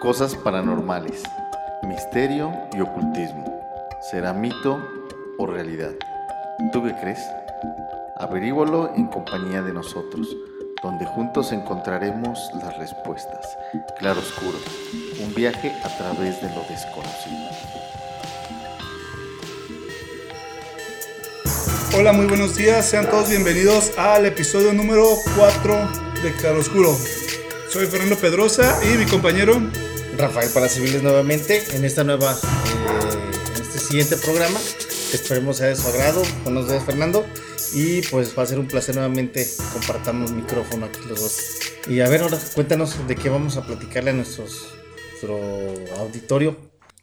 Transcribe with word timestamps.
Cosas 0.00 0.34
paranormales, 0.36 1.22
misterio 1.82 2.52
y 2.74 2.80
ocultismo. 2.80 3.62
¿Será 4.10 4.34
mito 4.34 4.78
o 5.38 5.46
realidad? 5.46 5.92
¿Tú 6.72 6.82
qué 6.84 6.94
crees? 7.00 7.20
Averígualo 8.16 8.92
en 8.94 9.06
compañía 9.06 9.62
de 9.62 9.72
nosotros, 9.72 10.36
donde 10.82 11.06
juntos 11.06 11.52
encontraremos 11.52 12.38
las 12.62 12.76
respuestas. 12.76 13.56
Claro 13.98 14.20
Oscuro, 14.20 14.58
un 15.22 15.34
viaje 15.34 15.72
a 15.82 15.96
través 15.96 16.40
de 16.42 16.48
lo 16.50 16.62
desconocido. 16.68 17.48
Hola, 21.96 22.12
muy 22.12 22.26
buenos 22.26 22.56
días. 22.56 22.84
Sean 22.90 23.08
todos 23.08 23.30
bienvenidos 23.30 23.96
al 23.96 24.26
episodio 24.26 24.74
número 24.74 25.06
4 25.36 25.88
de 26.22 26.32
Claroscuro. 26.32 26.94
Soy 27.70 27.86
Fernando 27.86 28.16
Pedrosa 28.16 28.78
y 28.84 28.98
mi 28.98 29.06
compañero 29.06 29.60
Rafael 30.18 30.50
para 30.52 30.68
Civiles 30.68 31.02
nuevamente 31.02 31.62
en 31.72 31.84
esta 31.84 32.04
nueva, 32.04 32.32
eh, 32.32 33.56
en 33.56 33.62
este 33.62 33.78
siguiente 33.78 34.16
programa. 34.16 34.58
Esperemos 35.12 35.56
sea 35.56 35.68
de 35.68 35.76
su 35.76 35.88
agrado. 35.88 36.22
Buenos 36.44 36.68
días, 36.68 36.84
Fernando. 36.84 37.26
Y 37.72 38.02
pues 38.02 38.36
va 38.38 38.44
a 38.44 38.46
ser 38.46 38.58
un 38.58 38.68
placer 38.68 38.94
nuevamente 38.94 39.48
compartamos 39.72 40.32
micrófono 40.32 40.86
aquí 40.86 41.00
los 41.08 41.20
dos. 41.20 41.40
Y 41.88 42.00
a 42.00 42.08
ver, 42.08 42.22
ahora 42.22 42.38
cuéntanos 42.54 43.06
de 43.08 43.16
qué 43.16 43.28
vamos 43.28 43.56
a 43.56 43.66
platicarle 43.66 44.10
a 44.10 44.14
nuestros, 44.14 44.74
nuestro 45.10 45.38
auditorio. 45.98 46.56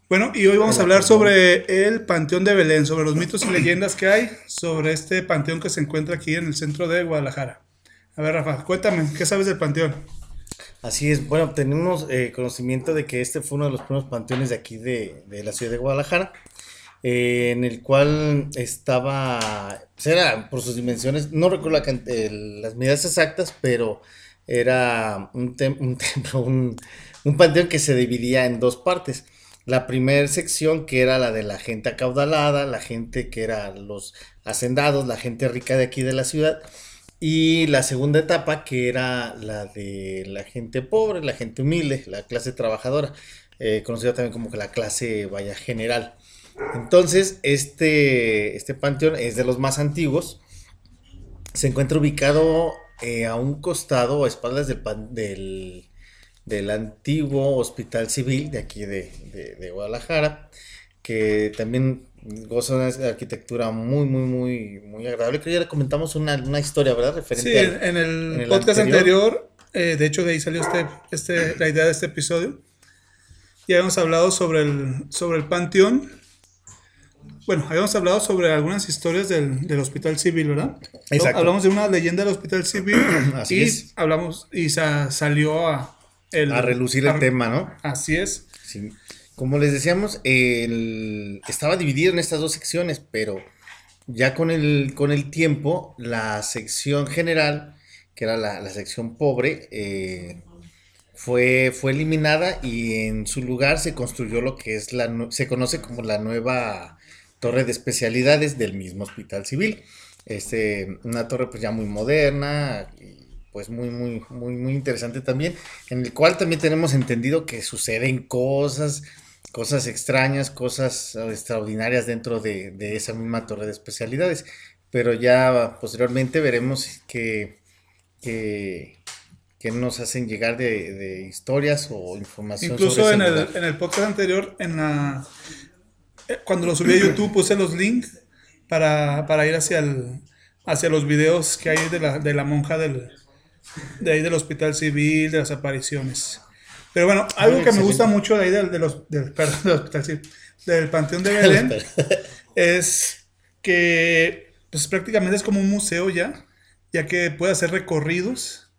Bueno, 0.07 0.31
y 0.33 0.47
hoy 0.47 0.57
vamos 0.57 0.79
a 0.79 0.81
hablar 0.81 1.03
sobre 1.03 1.87
el 1.87 2.05
Panteón 2.05 2.43
de 2.43 2.53
Belén, 2.53 2.85
sobre 2.85 3.05
los 3.05 3.15
mitos 3.15 3.43
y 3.43 3.49
leyendas 3.49 3.95
que 3.95 4.07
hay 4.07 4.29
sobre 4.45 4.91
este 4.91 5.23
panteón 5.23 5.59
que 5.59 5.69
se 5.69 5.79
encuentra 5.79 6.15
aquí 6.15 6.35
en 6.35 6.47
el 6.47 6.55
centro 6.55 6.87
de 6.87 7.03
Guadalajara. 7.03 7.61
A 8.15 8.21
ver, 8.21 8.33
Rafa, 8.33 8.63
cuéntame, 8.65 9.09
¿qué 9.17 9.25
sabes 9.25 9.47
del 9.47 9.57
panteón? 9.57 9.95
Así 10.81 11.11
es, 11.11 11.27
bueno, 11.27 11.53
tenemos 11.53 12.07
eh, 12.09 12.31
conocimiento 12.35 12.93
de 12.95 13.05
que 13.05 13.21
este 13.21 13.41
fue 13.41 13.57
uno 13.57 13.65
de 13.65 13.71
los 13.71 13.81
primeros 13.81 14.09
panteones 14.09 14.49
de 14.49 14.55
aquí 14.55 14.77
de, 14.77 15.23
la 15.29 15.51
ciudad 15.51 15.71
de 15.71 15.77
Guadalajara, 15.77 16.33
eh, 17.03 17.51
en 17.51 17.63
el 17.63 17.83
cual 17.83 18.49
estaba, 18.55 19.39
pues 19.95 20.07
era 20.07 20.49
por 20.49 20.61
sus 20.61 20.75
dimensiones, 20.75 21.31
no 21.31 21.49
recuerdo 21.49 21.77
las 21.79 22.75
medidas 22.75 23.05
exactas, 23.05 23.53
pero 23.61 24.01
era 24.47 25.29
un, 25.33 25.55
un 25.79 25.97
templo, 25.97 26.39
un, 26.41 26.75
un 27.25 27.37
panteón 27.37 27.67
que 27.67 27.79
se 27.79 27.95
dividía 27.95 28.45
en 28.45 28.59
dos 28.59 28.77
partes. 28.77 29.25
La 29.65 29.85
primera 29.87 30.27
sección 30.27 30.85
que 30.87 31.01
era 31.01 31.19
la 31.19 31.31
de 31.31 31.43
la 31.43 31.59
gente 31.59 31.89
acaudalada, 31.89 32.65
la 32.65 32.79
gente 32.79 33.29
que 33.29 33.43
era 33.43 33.71
los 33.75 34.15
hacendados, 34.43 35.07
la 35.07 35.17
gente 35.17 35.47
rica 35.47 35.77
de 35.77 35.83
aquí 35.85 36.01
de 36.01 36.13
la 36.13 36.23
ciudad, 36.23 36.59
y 37.21 37.67
la 37.67 37.83
segunda 37.83 38.19
etapa 38.19 38.65
que 38.65 38.89
era 38.89 39.35
la 39.35 39.65
de 39.65 40.25
la 40.27 40.43
gente 40.43 40.81
pobre, 40.81 41.23
la 41.23 41.33
gente 41.33 41.61
humilde, 41.61 42.03
la 42.07 42.23
clase 42.23 42.51
trabajadora, 42.51 43.13
eh, 43.59 43.83
conocida 43.85 44.13
también 44.13 44.33
como 44.33 44.53
la 44.53 44.71
clase 44.71 45.27
vaya 45.27 45.55
general. 45.55 46.15
Entonces, 46.75 47.39
este, 47.43 48.57
este 48.57 48.73
panteón 48.73 49.15
es 49.15 49.37
de 49.37 49.45
los 49.45 49.57
más 49.59 49.79
antiguos, 49.79 50.41
se 51.53 51.67
encuentra 51.67 51.99
ubicado 51.99 52.73
eh, 53.01 53.25
a 53.25 53.35
un 53.35 53.61
costado, 53.61 54.25
a 54.25 54.27
espaldas 54.27 54.67
del, 54.67 54.83
del 55.11 55.91
del 56.45 56.69
antiguo 56.69 57.57
Hospital 57.57 58.09
Civil 58.09 58.51
de 58.51 58.59
aquí 58.59 58.85
de, 58.85 59.71
Guadalajara, 59.73 60.49
que 61.01 61.51
también 61.55 62.07
goza 62.23 62.77
de 62.77 62.95
una 62.97 63.07
arquitectura 63.07 63.71
muy, 63.71 64.05
muy, 64.05 64.23
muy, 64.23 64.79
muy 64.85 65.07
agradable. 65.07 65.39
Creo 65.39 65.45
que 65.45 65.53
ya 65.53 65.59
le 65.61 65.67
comentamos 65.67 66.15
una, 66.15 66.59
historia, 66.59 66.93
¿verdad? 66.93 67.15
Referente 67.15 67.51
sí, 67.51 67.77
en, 67.81 67.97
el 67.97 68.47
podcast 68.47 68.79
anterior, 68.79 69.49
eh, 69.73 69.95
de 69.97 70.05
hecho 70.05 70.23
de 70.23 70.33
ahí 70.33 70.39
salió 70.39 70.61
este, 70.61 70.85
este, 71.11 71.55
la 71.57 71.67
idea 71.67 71.85
de 71.85 71.91
este 71.91 72.07
episodio. 72.07 72.61
Ya 73.67 73.77
habíamos 73.77 73.97
hablado 73.97 74.31
sobre 74.31 74.61
el, 74.61 75.05
sobre 75.09 75.37
el 75.37 75.45
panteón. 75.45 76.11
Bueno, 77.47 77.65
habíamos 77.69 77.93
hablado 77.95 78.19
sobre 78.19 78.51
algunas 78.51 78.87
historias 78.87 79.29
del, 79.29 79.67
del 79.67 79.79
Hospital 79.79 80.19
Civil, 80.19 80.49
¿verdad? 80.49 80.77
Exacto. 81.09 81.39
Hablamos 81.39 81.63
de 81.63 81.69
una 81.69 81.87
leyenda 81.87 82.23
del 82.23 82.33
Hospital 82.33 82.65
Civil 82.65 83.01
Así 83.35 83.55
y 83.55 83.63
es. 83.63 83.93
hablamos 83.95 84.47
y 84.51 84.69
salió 84.69 85.67
a, 85.67 85.97
a 86.33 86.61
relucir 86.61 87.05
el 87.07 87.19
tema, 87.19 87.49
¿no? 87.49 87.73
Así 87.81 88.15
es. 88.15 88.47
Sí. 88.63 88.89
Como 89.41 89.57
les 89.57 89.73
decíamos, 89.73 90.21
estaba 90.23 91.75
dividido 91.75 92.13
en 92.13 92.19
estas 92.19 92.41
dos 92.41 92.51
secciones, 92.51 92.99
pero 92.99 93.43
ya 94.05 94.35
con 94.35 94.51
el, 94.51 94.93
con 94.93 95.11
el 95.11 95.31
tiempo, 95.31 95.95
la 95.97 96.43
sección 96.43 97.07
general, 97.07 97.75
que 98.13 98.25
era 98.25 98.37
la, 98.37 98.69
sección 98.69 99.17
pobre, 99.17 99.67
eh, 99.71 100.43
fue, 101.15 101.73
fue 101.73 101.91
eliminada 101.91 102.59
y 102.61 103.07
en 103.07 103.25
su 103.25 103.41
lugar 103.41 103.79
se 103.79 103.95
construyó 103.95 104.41
lo 104.41 104.57
que 104.57 104.75
es 104.75 104.93
la, 104.93 105.11
se 105.31 105.47
conoce 105.47 105.81
como 105.81 106.03
la 106.03 106.19
nueva 106.19 106.99
torre 107.39 107.63
de 107.63 107.71
especialidades 107.71 108.59
del 108.59 108.75
mismo 108.75 109.05
hospital 109.05 109.47
civil. 109.47 109.81
Este, 110.27 110.99
una 111.03 111.27
torre 111.27 111.47
pues 111.47 111.63
ya 111.63 111.71
muy 111.71 111.87
moderna, 111.87 112.93
pues 113.51 113.69
muy, 113.69 113.89
muy, 113.89 114.21
muy, 114.29 114.55
muy 114.55 114.73
interesante 114.73 115.19
también, 115.19 115.55
en 115.89 116.05
el 116.05 116.13
cual 116.13 116.37
también 116.37 116.61
tenemos 116.61 116.93
entendido 116.93 117.47
que 117.47 117.63
suceden 117.63 118.19
cosas, 118.27 119.01
cosas 119.51 119.87
extrañas, 119.87 120.49
cosas 120.49 121.15
extraordinarias 121.15 122.05
dentro 122.05 122.39
de, 122.39 122.95
esa 122.95 123.13
misma 123.13 123.45
torre 123.45 123.65
de 123.65 123.71
especialidades. 123.71 124.45
Pero 124.89 125.13
ya 125.13 125.77
posteriormente 125.79 126.41
veremos 126.41 127.01
que, 127.07 127.59
que, 128.21 128.97
nos 129.73 129.99
hacen 129.99 130.27
llegar 130.27 130.57
de, 130.57 131.27
historias 131.29 131.87
o 131.91 132.17
información. 132.17 132.73
Incluso 132.73 133.11
en, 133.11 133.21
el, 133.21 133.47
en 133.55 133.63
el 133.63 133.77
podcast 133.77 134.07
anterior, 134.07 134.55
en 134.59 134.77
la, 134.77 135.25
eh, 136.27 136.39
cuando 136.45 136.67
lo 136.67 136.75
subí 136.75 136.93
a 136.93 136.97
YouTube, 136.97 137.33
puse 137.33 137.55
los 137.55 137.73
links 137.73 138.19
para, 138.67 139.25
para 139.27 139.45
ir 139.47 139.55
hacia, 139.55 139.79
el, 139.79 140.21
hacia 140.65 140.89
los 140.89 141.05
videos 141.05 141.57
que 141.57 141.69
hay 141.69 141.89
de 141.89 141.99
la, 141.99 142.19
de 142.19 142.33
la 142.33 142.43
monja 142.43 142.77
del, 142.77 143.11
de 143.99 144.11
ahí 144.11 144.21
del 144.21 144.33
Hospital 144.33 144.75
Civil, 144.75 145.31
de 145.31 145.39
las 145.39 145.51
apariciones. 145.51 146.41
Pero 146.93 147.05
bueno, 147.07 147.27
algo 147.37 147.63
que 147.63 147.71
me 147.71 147.81
gusta 147.81 148.05
mucho 148.05 148.37
de 148.37 148.45
ahí 148.45 148.49
del, 148.51 148.71
de 148.71 148.79
los, 148.79 149.07
del, 149.09 149.31
perdón, 149.33 149.89
del, 149.91 150.21
del 150.65 150.89
Panteón 150.89 151.23
de 151.23 151.33
Belén 151.33 151.73
es 152.55 153.27
que 153.61 154.53
pues 154.69 154.87
prácticamente 154.87 155.35
es 155.35 155.43
como 155.43 155.59
un 155.59 155.69
museo 155.69 156.09
ya, 156.09 156.45
ya 156.91 157.05
que 157.05 157.31
puede 157.31 157.51
hacer 157.51 157.71
recorridos. 157.71 158.71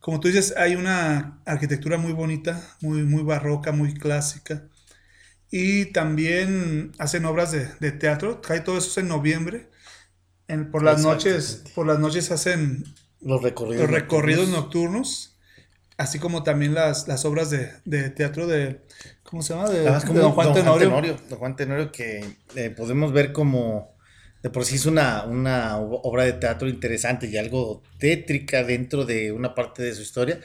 Como 0.00 0.20
tú 0.20 0.28
dices, 0.28 0.54
hay 0.56 0.76
una 0.76 1.40
arquitectura 1.46 1.98
muy 1.98 2.12
bonita, 2.12 2.62
muy, 2.80 3.02
muy 3.02 3.22
barroca, 3.22 3.72
muy 3.72 3.94
clásica. 3.94 4.68
Y 5.50 5.86
también 5.86 6.92
hacen 6.98 7.24
obras 7.24 7.52
de, 7.52 7.68
de 7.80 7.92
teatro, 7.92 8.38
trae 8.38 8.60
todo 8.60 8.78
eso 8.78 9.00
en 9.00 9.08
noviembre. 9.08 9.70
En, 10.48 10.70
por 10.70 10.82
las 10.82 11.02
noches, 11.02 11.62
por 11.74 11.86
las 11.86 11.98
noches 11.98 12.30
hacen 12.30 12.84
los 13.20 13.42
recorridos, 13.42 13.90
recorridos 13.90 14.48
nocturnos. 14.48 15.33
Así 15.96 16.18
como 16.18 16.42
también 16.42 16.74
las, 16.74 17.08
las 17.08 17.24
obras 17.24 17.50
de, 17.50 17.72
de, 17.84 18.10
teatro 18.10 18.46
de, 18.46 18.80
¿cómo 19.22 19.42
se 19.42 19.54
llama? 19.54 19.70
De, 19.70 19.84
Don, 19.84 20.32
Juan, 20.32 20.52
Tenorio. 20.52 21.16
Don 21.28 21.38
Juan 21.38 21.56
Tenorio, 21.56 21.92
que 21.92 22.24
eh, 22.56 22.70
podemos 22.70 23.12
ver 23.12 23.32
como, 23.32 23.94
de 24.42 24.50
por 24.50 24.64
sí 24.64 24.76
es 24.76 24.86
una, 24.86 25.24
una 25.24 25.78
obra 25.78 26.24
de 26.24 26.34
teatro 26.34 26.68
interesante 26.68 27.26
y 27.26 27.36
algo 27.36 27.82
tétrica 27.98 28.64
dentro 28.64 29.04
de 29.04 29.32
una 29.32 29.54
parte 29.54 29.82
de 29.82 29.94
su 29.94 30.02
historia, 30.02 30.40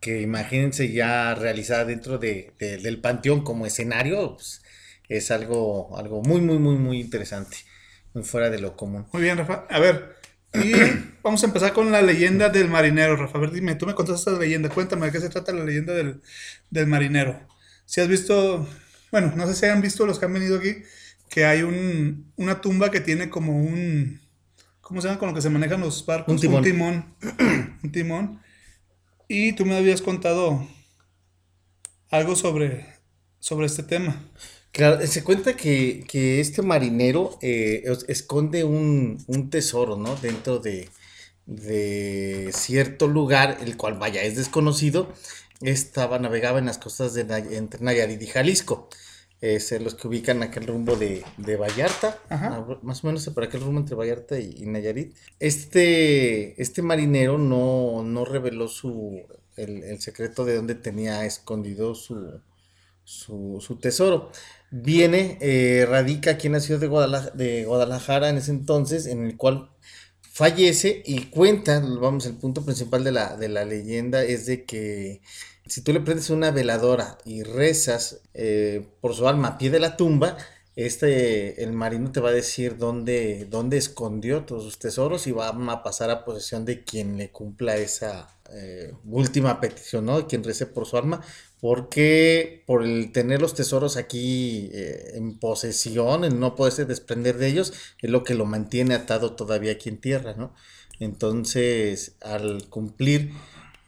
que 0.00 0.22
imagínense 0.22 0.90
ya 0.92 1.34
realizada 1.34 1.84
dentro 1.84 2.18
de, 2.18 2.54
del 2.58 3.00
panteón 3.00 3.42
como 3.44 3.66
escenario, 3.66 4.34
pues, 4.34 4.62
es 5.08 5.30
algo, 5.30 5.96
algo 5.98 6.22
muy, 6.22 6.40
muy, 6.40 6.58
muy, 6.58 6.76
muy 6.76 7.00
interesante, 7.00 7.58
muy 8.14 8.24
fuera 8.24 8.48
de 8.48 8.60
lo 8.60 8.76
común. 8.76 9.06
Muy 9.12 9.22
bien, 9.22 9.36
Rafa. 9.36 9.66
A 9.68 9.78
ver, 9.78 10.19
y 10.54 10.72
vamos 11.22 11.42
a 11.42 11.46
empezar 11.46 11.72
con 11.72 11.92
la 11.92 12.02
leyenda 12.02 12.48
del 12.48 12.68
marinero, 12.68 13.16
Rafa. 13.16 13.38
A 13.38 13.40
ver, 13.40 13.52
dime, 13.52 13.74
tú 13.76 13.86
me 13.86 13.94
contaste 13.94 14.30
esta 14.30 14.40
leyenda. 14.40 14.68
Cuéntame, 14.68 15.06
¿de 15.06 15.12
qué 15.12 15.20
se 15.20 15.28
trata 15.28 15.52
la 15.52 15.64
leyenda 15.64 15.92
del, 15.94 16.22
del 16.70 16.86
marinero? 16.86 17.40
Si 17.84 18.00
has 18.00 18.08
visto, 18.08 18.66
bueno, 19.10 19.32
no 19.36 19.46
sé 19.46 19.54
si 19.54 19.66
han 19.66 19.82
visto 19.82 20.06
los 20.06 20.18
que 20.18 20.26
han 20.26 20.32
venido 20.32 20.58
aquí, 20.58 20.76
que 21.28 21.44
hay 21.44 21.62
un, 21.62 22.32
una 22.36 22.60
tumba 22.60 22.90
que 22.90 23.00
tiene 23.00 23.30
como 23.30 23.56
un, 23.56 24.20
¿cómo 24.80 25.00
se 25.00 25.08
llama? 25.08 25.20
Con 25.20 25.28
lo 25.28 25.34
que 25.34 25.42
se 25.42 25.50
manejan 25.50 25.80
los 25.80 26.04
barcos. 26.04 26.34
Un 26.34 26.40
timón. 26.40 26.58
Un 26.58 26.64
timón. 26.64 27.14
un 27.82 27.92
timón. 27.92 28.42
Y 29.28 29.52
tú 29.52 29.64
me 29.64 29.76
habías 29.76 30.02
contado 30.02 30.66
algo 32.10 32.34
sobre, 32.34 32.86
sobre 33.38 33.66
este 33.66 33.84
tema. 33.84 34.24
Claro, 34.72 35.04
se 35.06 35.24
cuenta 35.24 35.56
que, 35.56 36.40
este 36.40 36.62
marinero 36.62 37.38
eh, 37.42 37.84
esconde 38.08 38.64
un, 38.64 39.18
tesoro, 39.50 39.96
¿no? 39.96 40.14
Dentro 40.16 40.60
de, 40.60 40.88
cierto 42.52 43.08
lugar, 43.08 43.58
el 43.62 43.76
cual, 43.76 43.94
vaya, 43.98 44.22
es 44.22 44.36
desconocido. 44.36 45.12
Estaba, 45.60 46.18
navegaba 46.18 46.58
en 46.58 46.66
las 46.66 46.78
costas 46.78 47.14
de 47.14 47.22
entre 47.56 47.82
Nayarit 47.82 48.22
y 48.22 48.26
Jalisco. 48.26 48.88
Es 49.40 49.72
los 49.80 49.94
que 49.94 50.06
ubican 50.06 50.42
aquel 50.42 50.66
rumbo 50.66 50.96
de, 50.96 51.24
Vallarta, 51.56 52.18
más 52.82 53.02
o 53.02 53.06
menos 53.06 53.28
por 53.30 53.44
aquel 53.44 53.62
rumbo 53.62 53.80
entre 53.80 53.96
Vallarta 53.96 54.38
y, 54.38 54.66
Nayarit. 54.66 55.16
Este, 55.40 56.60
este 56.62 56.82
marinero 56.82 57.38
no, 57.38 58.02
no 58.04 58.24
reveló 58.24 58.68
su, 58.68 59.20
el, 59.56 59.82
el 59.82 60.00
secreto 60.00 60.44
de 60.44 60.56
dónde 60.56 60.74
tenía 60.76 61.24
escondido 61.24 61.94
su, 61.94 62.40
su, 63.10 63.78
tesoro. 63.80 64.30
Viene, 64.70 65.38
eh, 65.40 65.86
radica 65.88 66.32
aquí 66.32 66.46
en 66.46 66.54
la 66.54 66.60
ciudad 66.60 66.80
de 66.80 66.86
Guadalajara, 66.86 67.34
de 67.34 67.64
Guadalajara 67.64 68.28
en 68.28 68.36
ese 68.36 68.52
entonces, 68.52 69.06
en 69.06 69.24
el 69.26 69.36
cual 69.36 69.70
fallece 70.22 71.02
y 71.04 71.24
cuenta, 71.26 71.80
vamos, 71.80 72.26
el 72.26 72.36
punto 72.36 72.64
principal 72.64 73.02
de 73.04 73.12
la, 73.12 73.36
de 73.36 73.48
la 73.48 73.64
leyenda 73.64 74.22
es 74.22 74.46
de 74.46 74.64
que 74.64 75.20
si 75.66 75.82
tú 75.82 75.92
le 75.92 76.00
prendes 76.00 76.30
una 76.30 76.50
veladora 76.50 77.18
y 77.24 77.42
rezas 77.42 78.20
eh, 78.34 78.86
por 79.00 79.14
su 79.14 79.28
alma 79.28 79.48
a 79.48 79.58
pie 79.58 79.70
de 79.70 79.80
la 79.80 79.96
tumba, 79.96 80.36
este, 80.76 81.62
el 81.62 81.72
marino 81.72 82.12
te 82.12 82.20
va 82.20 82.30
a 82.30 82.32
decir 82.32 82.76
dónde, 82.78 83.46
dónde 83.50 83.76
escondió 83.76 84.44
todos 84.44 84.64
sus 84.64 84.78
tesoros 84.78 85.26
y 85.26 85.32
va 85.32 85.48
a 85.48 85.82
pasar 85.82 86.10
a 86.10 86.24
posesión 86.24 86.64
de 86.64 86.84
quien 86.84 87.18
le 87.18 87.30
cumpla 87.30 87.76
esa 87.76 88.40
eh, 88.52 88.92
última 89.04 89.60
petición, 89.60 90.06
¿no? 90.06 90.26
Quien 90.26 90.42
rece 90.42 90.66
por 90.66 90.86
su 90.86 90.96
alma, 90.96 91.20
porque 91.60 92.62
por 92.66 92.82
el 92.82 93.12
tener 93.12 93.40
los 93.40 93.54
tesoros 93.54 93.96
aquí 93.96 94.70
eh, 94.72 95.12
en 95.14 95.38
posesión, 95.38 96.24
el 96.24 96.40
no 96.40 96.56
poderse 96.56 96.86
desprender 96.86 97.36
de 97.36 97.48
ellos, 97.48 97.72
es 98.00 98.10
lo 98.10 98.24
que 98.24 98.34
lo 98.34 98.46
mantiene 98.46 98.94
atado 98.94 99.34
todavía 99.34 99.72
aquí 99.72 99.88
en 99.90 100.00
tierra, 100.00 100.34
¿no? 100.36 100.54
Entonces, 101.00 102.16
al 102.22 102.68
cumplir 102.68 103.32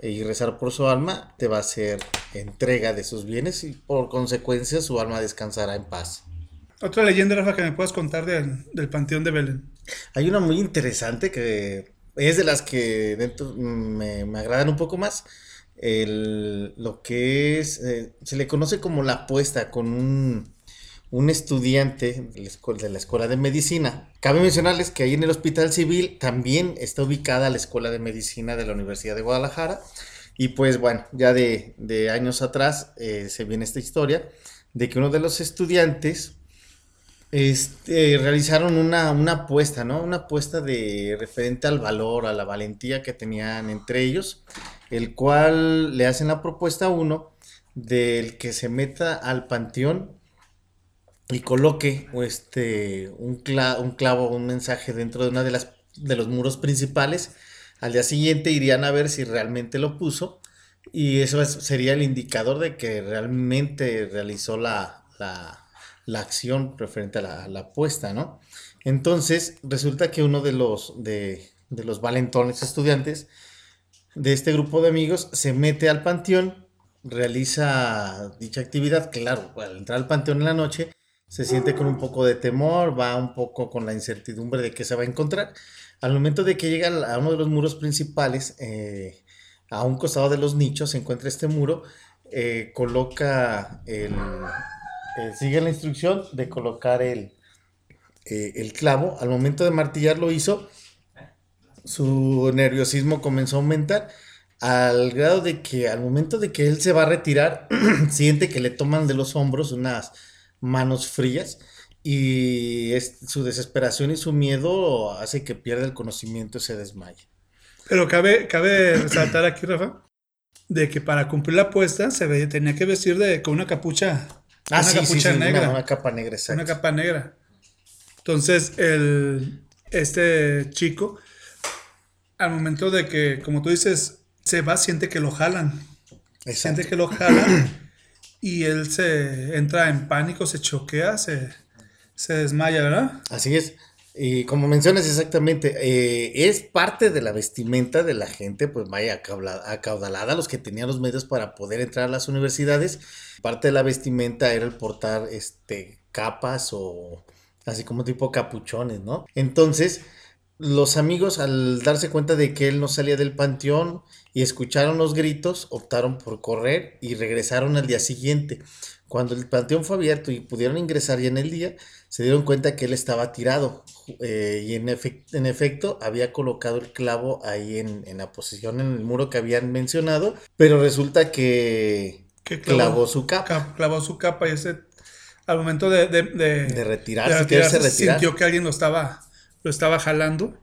y 0.00 0.22
rezar 0.22 0.58
por 0.58 0.72
su 0.72 0.86
alma, 0.86 1.34
te 1.38 1.46
va 1.46 1.58
a 1.58 1.60
hacer 1.60 2.00
entrega 2.34 2.92
de 2.92 3.04
sus 3.04 3.24
bienes 3.24 3.64
y 3.64 3.72
por 3.72 4.08
consecuencia 4.08 4.82
su 4.82 5.00
alma 5.00 5.20
descansará 5.20 5.74
en 5.74 5.84
paz. 5.84 6.24
Otra 6.80 7.04
leyenda, 7.04 7.36
Rafa, 7.36 7.54
que 7.54 7.62
me 7.62 7.72
puedas 7.72 7.92
contar 7.92 8.26
del, 8.26 8.64
del 8.72 8.88
Panteón 8.88 9.24
de 9.24 9.30
Belén. 9.30 9.70
Hay 10.14 10.28
una 10.28 10.40
muy 10.40 10.58
interesante 10.58 11.30
que 11.30 11.92
es 12.16 12.36
de 12.36 12.44
las 12.44 12.62
que 12.62 13.16
dentro 13.16 13.54
me, 13.54 14.24
me 14.24 14.38
agradan 14.40 14.68
un 14.68 14.76
poco 14.76 14.96
más. 14.96 15.24
El, 15.76 16.74
lo 16.76 17.02
que 17.02 17.58
es, 17.58 17.82
eh, 17.82 18.12
se 18.22 18.36
le 18.36 18.46
conoce 18.46 18.80
como 18.80 19.02
la 19.02 19.12
apuesta 19.12 19.70
con 19.70 19.92
un, 19.92 20.54
un 21.10 21.28
estudiante 21.28 22.30
de 22.34 22.40
la, 22.40 22.98
escuela, 22.98 23.28
de 23.28 23.36
Medicina. 23.36 24.08
Cabe 24.20 24.40
mencionarles 24.40 24.90
que 24.90 25.02
ahí 25.02 25.14
en 25.14 25.22
el 25.22 25.30
Hospital 25.30 25.72
Civil 25.72 26.18
también 26.18 26.74
está 26.78 27.02
ubicada 27.02 27.50
la 27.50 27.56
Escuela 27.56 27.90
de 27.90 27.98
Medicina 27.98 28.56
de 28.56 28.66
la 28.66 28.72
Universidad 28.72 29.14
de 29.14 29.22
Guadalajara. 29.22 29.80
Y 30.38 30.48
pues 30.48 30.78
bueno, 30.78 31.04
ya 31.12 31.34
de, 31.34 31.74
de 31.76 32.10
años 32.10 32.40
atrás 32.40 32.92
eh, 32.96 33.28
se 33.28 33.44
viene 33.44 33.64
esta 33.64 33.78
historia 33.78 34.28
de 34.72 34.88
que 34.88 34.98
uno 34.98 35.10
de 35.10 35.20
los 35.20 35.40
estudiantes 35.40 36.36
este, 37.32 38.18
realizaron 38.18 38.76
una, 38.76 39.10
una 39.12 39.32
apuesta, 39.32 39.84
¿no? 39.84 40.02
Una 40.02 40.18
apuesta 40.18 40.60
de 40.60 41.16
referente 41.18 41.66
al 41.68 41.80
valor, 41.80 42.26
a 42.26 42.34
la 42.34 42.44
valentía 42.44 43.02
que 43.02 43.12
tenían 43.14 43.70
entre 43.70 44.02
ellos, 44.02 44.44
el 44.90 45.14
cual 45.14 45.96
le 45.96 46.06
hacen 46.06 46.28
la 46.28 46.42
propuesta 46.42 46.86
a 46.86 46.90
uno 46.90 47.32
del 47.74 48.38
que 48.38 48.52
se 48.54 48.68
meta 48.68 49.14
al 49.16 49.46
panteón 49.48 50.12
y 51.28 51.40
coloque 51.40 52.08
este, 52.22 53.10
un, 53.18 53.36
cla 53.36 53.78
un 53.78 53.92
clavo, 53.92 54.28
un 54.28 54.46
mensaje 54.46 54.92
dentro 54.92 55.22
de 55.24 55.30
una 55.30 55.44
de 55.44 55.50
las 55.50 55.72
de 55.96 56.16
los 56.16 56.28
muros 56.28 56.56
principales. 56.56 57.32
Al 57.80 57.92
día 57.92 58.02
siguiente 58.02 58.50
irían 58.50 58.84
a 58.84 58.90
ver 58.90 59.08
si 59.10 59.24
realmente 59.24 59.78
lo 59.78 59.98
puso 59.98 60.40
y 60.92 61.20
eso 61.20 61.40
es- 61.42 61.52
sería 61.52 61.92
el 61.94 62.02
indicador 62.02 62.58
de 62.58 62.76
que 62.76 63.02
realmente 63.02 64.06
realizó 64.10 64.56
la, 64.56 65.04
la, 65.18 65.61
la 66.06 66.20
acción 66.20 66.76
referente 66.78 67.18
a 67.18 67.48
la, 67.48 67.60
apuesta, 67.60 68.12
¿no? 68.12 68.40
Entonces, 68.84 69.56
resulta 69.62 70.10
que 70.10 70.22
uno 70.22 70.40
de 70.40 70.52
los, 70.52 70.94
de, 71.02 71.50
los 71.70 72.00
valentones 72.00 72.62
estudiantes 72.62 73.28
de 74.14 74.32
este 74.32 74.52
grupo 74.52 74.82
de 74.82 74.88
amigos 74.88 75.28
se 75.32 75.52
mete 75.52 75.88
al 75.88 76.02
panteón, 76.02 76.66
realiza 77.04 78.30
dicha 78.38 78.60
actividad, 78.60 79.10
claro, 79.10 79.52
al 79.56 79.78
entrar 79.78 79.98
al 79.98 80.06
panteón 80.06 80.38
en 80.38 80.44
la 80.44 80.54
noche, 80.54 80.92
se 81.28 81.44
siente 81.44 81.74
con 81.74 81.86
un 81.86 81.98
poco 81.98 82.24
de 82.24 82.34
temor, 82.34 82.98
va 82.98 83.16
un 83.16 83.34
poco 83.34 83.70
con 83.70 83.86
la 83.86 83.94
incertidumbre 83.94 84.60
de 84.60 84.72
qué 84.72 84.84
se 84.84 84.94
va 84.94 85.02
a 85.02 85.06
encontrar. 85.06 85.54
Al 86.02 86.12
momento 86.12 86.44
de 86.44 86.56
que 86.56 86.68
llega 86.68 86.88
a 86.88 87.18
uno 87.18 87.30
de 87.30 87.38
los 87.38 87.48
muros 87.48 87.74
principales, 87.76 88.54
eh, 88.58 89.24
a 89.70 89.82
un 89.84 89.96
costado 89.96 90.28
de 90.28 90.36
los 90.36 90.54
nichos, 90.54 90.90
se 90.90 90.98
encuentra 90.98 91.28
este 91.28 91.46
muro, 91.46 91.84
eh, 92.30 92.72
coloca 92.74 93.82
el, 93.86 94.14
eh, 95.18 95.32
sigue 95.38 95.60
la 95.60 95.70
instrucción 95.70 96.24
de 96.32 96.48
colocar 96.48 97.02
el, 97.02 97.32
eh, 98.24 98.52
el 98.56 98.72
clavo. 98.72 99.16
Al 99.20 99.28
momento 99.28 99.64
de 99.64 99.70
martillar 99.70 100.18
lo 100.18 100.30
hizo, 100.30 100.68
su 101.84 102.50
nerviosismo 102.54 103.20
comenzó 103.20 103.56
a 103.56 103.60
aumentar 103.60 104.08
al 104.60 105.10
grado 105.10 105.40
de 105.40 105.60
que 105.60 105.88
al 105.88 106.00
momento 106.00 106.38
de 106.38 106.52
que 106.52 106.68
él 106.68 106.80
se 106.80 106.92
va 106.92 107.02
a 107.02 107.06
retirar, 107.06 107.66
siente 108.10 108.48
que 108.48 108.60
le 108.60 108.70
toman 108.70 109.08
de 109.08 109.14
los 109.14 109.34
hombros 109.34 109.72
unas 109.72 110.12
manos 110.60 111.08
frías 111.08 111.58
y 112.04 112.92
es, 112.92 113.18
su 113.28 113.42
desesperación 113.42 114.12
y 114.12 114.16
su 114.16 114.32
miedo 114.32 115.12
hace 115.18 115.42
que 115.42 115.56
pierda 115.56 115.84
el 115.84 115.94
conocimiento 115.94 116.58
y 116.58 116.60
se 116.60 116.76
desmaye. 116.76 117.28
Pero 117.88 118.06
cabe, 118.06 118.46
cabe 118.46 118.94
resaltar 118.94 119.44
aquí, 119.44 119.66
Rafa, 119.66 120.02
de 120.68 120.88
que 120.88 121.00
para 121.00 121.28
cumplir 121.28 121.56
la 121.56 121.62
apuesta 121.62 122.12
se 122.12 122.26
ve, 122.26 122.46
tenía 122.46 122.76
que 122.76 122.84
vestir 122.84 123.18
de, 123.18 123.42
con 123.42 123.54
una 123.54 123.66
capucha, 123.66 124.28
Ah, 124.70 124.80
una 124.80 124.84
sí, 124.84 124.98
capucha 124.98 125.30
sí, 125.30 125.36
una- 125.36 125.44
negra. 125.46 125.68
Una, 125.70 125.84
capa 125.84 126.10
negra, 126.10 126.36
exacto. 126.36 126.62
Una 126.62 126.64
capa 126.72 126.92
negra. 126.92 127.34
Entonces, 128.18 128.78
el, 128.78 129.62
este 129.90 130.70
chico, 130.70 131.18
al 132.38 132.50
momento 132.50 132.90
de 132.90 133.08
que, 133.08 133.40
como 133.44 133.62
tú 133.62 133.70
dices, 133.70 134.18
se 134.44 134.60
va, 134.62 134.76
siente 134.76 135.08
que 135.08 135.20
lo 135.20 135.30
jalan. 135.30 135.72
Exacto. 136.44 136.54
Siente 136.54 136.86
que 136.86 136.96
lo 136.96 137.08
jalan 137.08 137.70
y 138.40 138.64
él 138.64 138.90
se 138.90 139.56
entra 139.56 139.88
en 139.88 140.08
pánico, 140.08 140.46
se 140.46 140.60
choquea, 140.60 141.18
se, 141.18 141.50
se 142.14 142.34
desmaya, 142.34 142.82
¿verdad? 142.82 143.20
Así 143.30 143.56
es. 143.56 143.74
Y 144.14 144.44
como 144.44 144.68
mencionas 144.68 145.06
exactamente, 145.06 145.74
eh, 145.80 146.46
es 146.48 146.60
parte 146.60 147.08
de 147.10 147.22
la 147.22 147.32
vestimenta 147.32 148.02
de 148.02 148.12
la 148.12 148.26
gente, 148.26 148.68
pues 148.68 148.88
vaya 148.88 149.14
acaudala- 149.22 149.62
acaudalada, 149.66 150.34
los 150.34 150.48
que 150.48 150.58
tenían 150.58 150.86
los 150.88 151.00
medios 151.00 151.24
para 151.24 151.54
poder 151.54 151.80
entrar 151.80 152.06
a 152.06 152.12
las 152.12 152.28
universidades. 152.28 153.00
Parte 153.40 153.68
de 153.68 153.72
la 153.72 153.82
vestimenta 153.82 154.52
era 154.52 154.66
el 154.66 154.76
portar 154.76 155.28
este, 155.30 155.98
capas 156.12 156.70
o 156.72 157.24
así 157.64 157.84
como 157.84 158.04
tipo 158.04 158.30
capuchones, 158.30 159.00
¿no? 159.00 159.24
Entonces, 159.34 160.02
los 160.58 160.96
amigos 160.96 161.38
al 161.38 161.80
darse 161.82 162.10
cuenta 162.10 162.36
de 162.36 162.54
que 162.54 162.68
él 162.68 162.80
no 162.80 162.88
salía 162.88 163.16
del 163.16 163.34
panteón 163.34 164.02
y 164.34 164.42
escucharon 164.42 164.98
los 164.98 165.14
gritos, 165.14 165.66
optaron 165.70 166.18
por 166.18 166.40
correr 166.40 166.98
y 167.00 167.14
regresaron 167.14 167.76
al 167.76 167.86
día 167.86 167.98
siguiente. 167.98 168.60
Cuando 169.12 169.34
el 169.34 169.46
panteón 169.46 169.84
fue 169.84 169.96
abierto 169.96 170.30
y 170.32 170.40
pudieron 170.40 170.78
ingresar 170.78 171.18
ya 171.20 171.28
en 171.28 171.36
el 171.36 171.50
día, 171.50 171.76
se 172.08 172.22
dieron 172.22 172.44
cuenta 172.46 172.76
que 172.76 172.86
él 172.86 172.94
estaba 172.94 173.30
tirado 173.32 173.84
eh, 174.20 174.64
y 174.66 174.74
en, 174.74 174.86
efec- 174.88 175.24
en 175.34 175.44
efecto 175.44 175.98
había 176.00 176.32
colocado 176.32 176.78
el 176.78 176.92
clavo 176.94 177.44
ahí 177.44 177.78
en, 177.78 178.04
en 178.06 178.16
la 178.16 178.32
posición 178.32 178.80
en 178.80 178.90
el 178.94 179.00
muro 179.04 179.28
que 179.28 179.36
habían 179.36 179.70
mencionado, 179.70 180.34
pero 180.56 180.80
resulta 180.80 181.30
que 181.30 182.24
Que 182.42 182.62
clavó 182.62 183.06
su 183.06 183.26
capa 183.26 183.44
ca- 183.48 183.74
clavó 183.76 184.00
su 184.00 184.16
capa 184.16 184.48
y 184.48 184.52
ese, 184.52 184.78
al 185.46 185.58
momento 185.58 185.90
de, 185.90 186.08
de, 186.08 186.22
de- 186.22 186.66
de 186.68 186.84
retirarse, 186.84 187.34
retirar. 187.80 188.14
sintió 188.14 188.34
que 188.34 188.44
alguien 188.44 188.64
lo 188.64 188.70
estaba, 188.70 189.20
lo 189.62 189.70
estaba 189.70 189.98
jalando. 189.98 190.56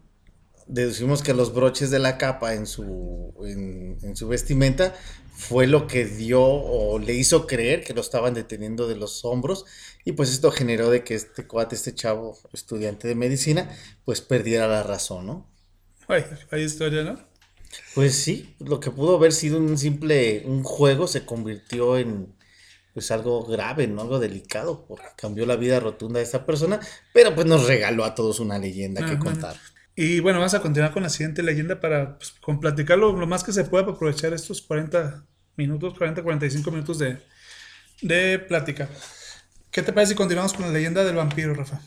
Deducimos 0.66 1.22
que 1.22 1.34
los 1.36 1.54
broches 1.54 1.92
de 1.92 2.00
la 2.00 2.18
capa 2.18 2.56
en 2.56 2.66
su, 2.66 3.34
en, 3.46 3.98
en 4.02 4.16
su 4.16 4.28
vestimenta 4.28 4.94
fue 5.40 5.68
lo 5.68 5.88
que 5.88 6.04
dio 6.04 6.42
o 6.44 7.00
le 7.00 7.14
hizo 7.14 7.48
creer 7.48 7.82
que 7.82 7.94
lo 7.94 8.02
estaban 8.02 8.34
deteniendo 8.34 8.90
de 8.90 8.98
los 8.98 9.24
hombros 9.24 9.64
y 10.04 10.12
pues 10.12 10.32
esto 10.32 10.52
generó 10.52 10.90
de 10.90 11.06
que 11.06 11.16
este 11.16 11.48
cuate, 11.48 11.76
este 11.76 11.96
chavo 11.96 12.38
estudiante 12.52 13.08
de 13.08 13.16
medicina, 13.16 13.74
pues 14.04 14.20
perdiera 14.20 14.68
la 14.68 14.84
razón, 14.84 15.28
¿no? 15.28 15.50
Ay, 16.10 16.26
hay 16.52 16.64
historia, 16.64 17.04
¿no? 17.04 17.18
Pues 17.96 18.16
sí, 18.16 18.54
lo 18.60 18.82
que 18.82 18.92
pudo 18.92 19.16
haber 19.16 19.32
sido 19.32 19.60
un 19.60 19.78
simple, 19.78 20.44
un 20.46 20.62
juego 20.64 21.08
se 21.08 21.26
convirtió 21.26 21.98
en 21.98 22.36
pues 22.94 23.10
algo 23.12 23.46
grave, 23.46 23.88
¿no? 23.88 24.02
Algo 24.02 24.20
delicado, 24.20 24.86
porque 24.88 25.06
cambió 25.16 25.46
la 25.46 25.56
vida 25.56 25.80
rotunda 25.80 26.20
de 26.20 26.26
esta 26.26 26.46
persona, 26.46 26.82
pero 27.14 27.34
pues 27.34 27.48
nos 27.48 27.66
regaló 27.66 28.04
a 28.04 28.14
todos 28.14 28.42
una 28.42 28.60
leyenda 28.60 29.06
que 29.06 29.18
contar. 29.18 29.56
Y 29.96 30.20
bueno, 30.20 30.40
vamos 30.40 30.54
a 30.54 30.62
continuar 30.62 30.92
con 30.92 31.04
la 31.04 31.10
siguiente 31.10 31.44
leyenda 31.44 31.80
para 31.80 32.18
pues, 32.18 32.32
con 32.42 32.60
platicarlo 32.60 33.14
lo 33.14 33.28
más 33.28 33.46
que 33.46 33.54
se 33.54 33.64
pueda 33.64 33.86
para 33.86 33.96
aprovechar 33.96 34.34
estos 34.34 34.62
40 34.62 35.29
minutos, 35.60 35.94
40, 35.98 36.24
45 36.24 36.72
minutos 36.72 36.98
de, 37.00 37.18
de 38.02 38.40
plática. 38.40 38.90
¿Qué 39.70 39.84
te 39.84 39.94
parece 39.94 40.14
si 40.14 40.18
continuamos 40.18 40.54
con 40.54 40.66
la 40.66 40.72
leyenda 40.72 41.04
del 41.04 41.16
vampiro, 41.18 41.54
Rafa? 41.54 41.82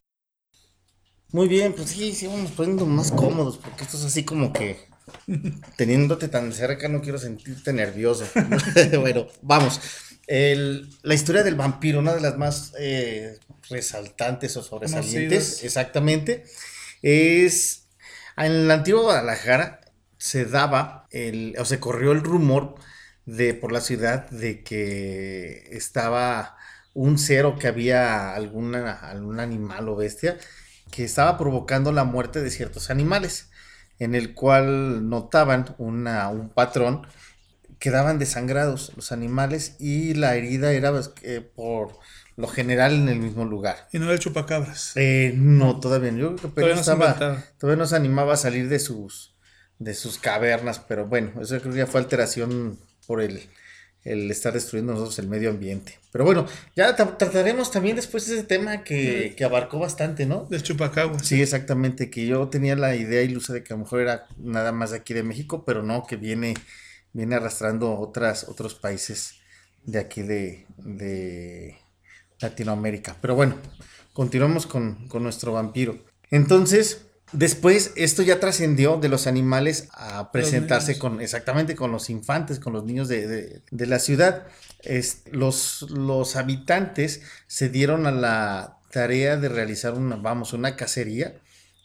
Muy 1.33 1.49
bien, 1.49 1.73
pues 1.73 1.89
sí, 1.91 2.13
sí, 2.15 2.27
vamos 2.27 2.51
poniendo 2.53 2.85
más 2.87 3.11
cómodos, 3.11 3.57
porque 3.57 3.85
esto 3.85 3.97
es 3.97 4.05
así 4.05 4.23
como 4.25 4.53
que 4.53 4.79
teniéndote 5.77 6.29
tan 6.29 6.53
cerca 6.53 6.89
no 6.89 7.01
quiero 7.01 7.19
sentirte 7.19 7.73
nervioso. 7.73 8.27
bueno, 9.01 9.27
vamos. 9.41 9.81
El- 10.27 10.89
la 11.03 11.15
historia 11.15 11.43
del 11.43 11.55
vampiro, 11.57 11.99
una 11.99 12.15
de 12.15 12.21
las 12.21 12.37
más 12.37 12.75
eh, 12.79 13.39
resaltantes 13.71 14.57
o 14.59 14.63
sobresalientes, 14.63 15.65
exactamente, 15.65 16.45
es 17.01 17.89
en 18.37 18.69
la 18.69 18.75
antigua 18.75 19.03
Guadalajara 19.03 19.81
se 20.19 20.45
daba 20.45 21.09
el, 21.11 21.55
o 21.59 21.65
se 21.65 21.81
corrió 21.81 22.13
el 22.13 22.23
rumor 22.23 22.77
de 23.27 23.55
por 23.55 23.73
la 23.73 23.81
ciudad 23.81 24.29
de 24.31 24.63
que 24.63 25.69
estaba 25.71 26.57
un 26.95 27.19
cero 27.19 27.57
que 27.59 27.69
había 27.69 28.35
alguna, 28.35 28.93
algún 28.93 29.41
animal 29.41 29.89
o 29.89 29.97
bestia 29.97 30.37
que 30.91 31.05
estaba 31.05 31.39
provocando 31.39 31.91
la 31.93 32.05
muerte 32.05 32.43
de 32.43 32.51
ciertos 32.51 32.91
animales, 32.91 33.49
en 33.99 34.15
el 34.15 34.35
cual 34.35 35.09
notaban 35.09 35.75
una, 35.79 36.29
un 36.29 36.51
patrón, 36.51 37.07
quedaban 37.79 38.19
desangrados 38.19 38.93
los 38.97 39.11
animales 39.13 39.77
y 39.79 40.15
la 40.15 40.35
herida 40.37 40.73
era 40.73 40.91
pues, 40.93 41.13
eh, 41.23 41.41
por 41.41 41.99
lo 42.37 42.47
general 42.49 42.93
en 42.95 43.09
el 43.09 43.19
mismo 43.21 43.45
lugar. 43.45 43.89
Y 43.93 43.99
no 43.99 44.05
era 44.07 44.15
el 44.15 44.21
chupacabras. 44.21 44.93
Eh, 44.97 45.33
no, 45.37 45.81
todavía 45.81 46.13
no. 46.13 46.19
Yo 46.19 46.37
creo 46.37 46.55
que 46.55 46.61
Todavía 46.61 46.75
no 46.75 46.81
estaba- 46.81 47.45
todavía 47.59 47.79
no 47.79 47.87
se 47.87 47.97
animaba 47.97 48.35
a 48.35 48.37
salir 48.37 48.69
de 48.69 48.79
sus, 48.79 49.35
de 49.79 49.95
sus 49.95 50.19
cavernas, 50.19 50.79
pero 50.79 51.07
bueno, 51.07 51.41
eso 51.41 51.59
creo 51.61 51.73
que 51.73 51.79
ya 51.79 51.87
fue 51.87 52.01
alteración 52.01 52.79
por 53.07 53.21
el, 53.21 53.41
el 54.05 54.31
estar 54.31 54.53
destruyendo 54.53 54.93
nosotros 54.93 55.19
el 55.19 55.29
medio 55.29 55.51
ambiente. 55.51 55.99
Pero 56.11 56.25
bueno, 56.25 56.47
ya 56.77 56.97
tra- 56.97 57.17
trataremos 57.17 57.71
también 57.71 57.97
después 57.97 58.29
ese 58.29 58.43
tema 58.45 58.85
que, 58.85 59.35
que 59.37 59.45
abarcó 59.45 59.79
bastante, 59.79 60.27
¿no? 60.27 60.47
Del 60.51 60.63
chupacabras. 60.63 61.27
Sí, 61.27 61.41
exactamente, 61.41 62.11
que 62.11 62.27
yo 62.27 62.49
tenía 62.49 62.77
la 62.77 62.95
idea 62.97 63.23
ilusa 63.23 63.53
de 63.53 63.63
que 63.63 63.73
a 63.73 63.77
lo 63.77 63.85
mejor 63.85 64.01
era 64.01 64.27
nada 64.39 64.73
más 64.73 64.91
de 64.91 64.99
aquí 64.99 65.15
de 65.15 65.23
México, 65.23 65.65
pero 65.65 65.83
no, 65.83 66.07
que 66.07 66.17
viene, 66.17 66.55
viene 67.13 67.37
arrastrando 67.37 67.99
otras, 67.99 68.49
otros 68.49 68.75
países 68.75 69.37
de 69.85 69.99
aquí 69.99 70.23
de, 70.23 70.67
de 70.77 71.79
Latinoamérica. 72.41 73.17
Pero 73.21 73.35
bueno, 73.35 73.57
continuamos 74.13 74.67
con, 74.67 75.09
con 75.09 75.23
nuestro 75.23 75.53
vampiro. 75.53 76.05
Entonces, 76.31 77.07
después 77.33 77.93
esto 77.97 78.23
ya 78.23 78.41
trascendió 78.41 78.97
de 78.99 79.09
los 79.09 79.27
animales 79.27 79.89
a 79.93 80.31
presentarse 80.33 80.99
con, 80.99 81.21
exactamente, 81.21 81.75
con 81.77 81.93
los 81.93 82.11
infantes, 82.11 82.59
con 82.61 82.73
los 82.73 82.85
niños 82.85 83.09
de, 83.09 83.27
de- 83.27 83.63
de 83.71 83.87
la 83.87 83.99
ciudad. 83.99 84.47
Es- 84.83 85.23
los, 85.31 85.83
los 85.91 86.37
habitantes 86.37 87.23
se 87.47 87.69
dieron 87.69 88.07
a 88.07 88.13
la 88.13 88.79
tarea 88.91 89.37
de 89.37 89.49
realizar 89.49 89.95
una, 89.95 90.17
vamos, 90.17 90.53
una 90.53 90.77
cacería, 90.77 91.41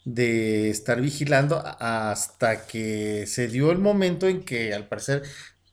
de 0.05 0.69
estar 0.69 1.01
vigilando 1.01 1.61
hasta 1.79 2.65
que 2.65 3.25
se 3.27 3.47
dio 3.47 3.71
el 3.71 3.77
momento 3.79 4.27
en 4.27 4.43
que 4.45 4.73
al 4.73 4.87
parecer 4.87 5.23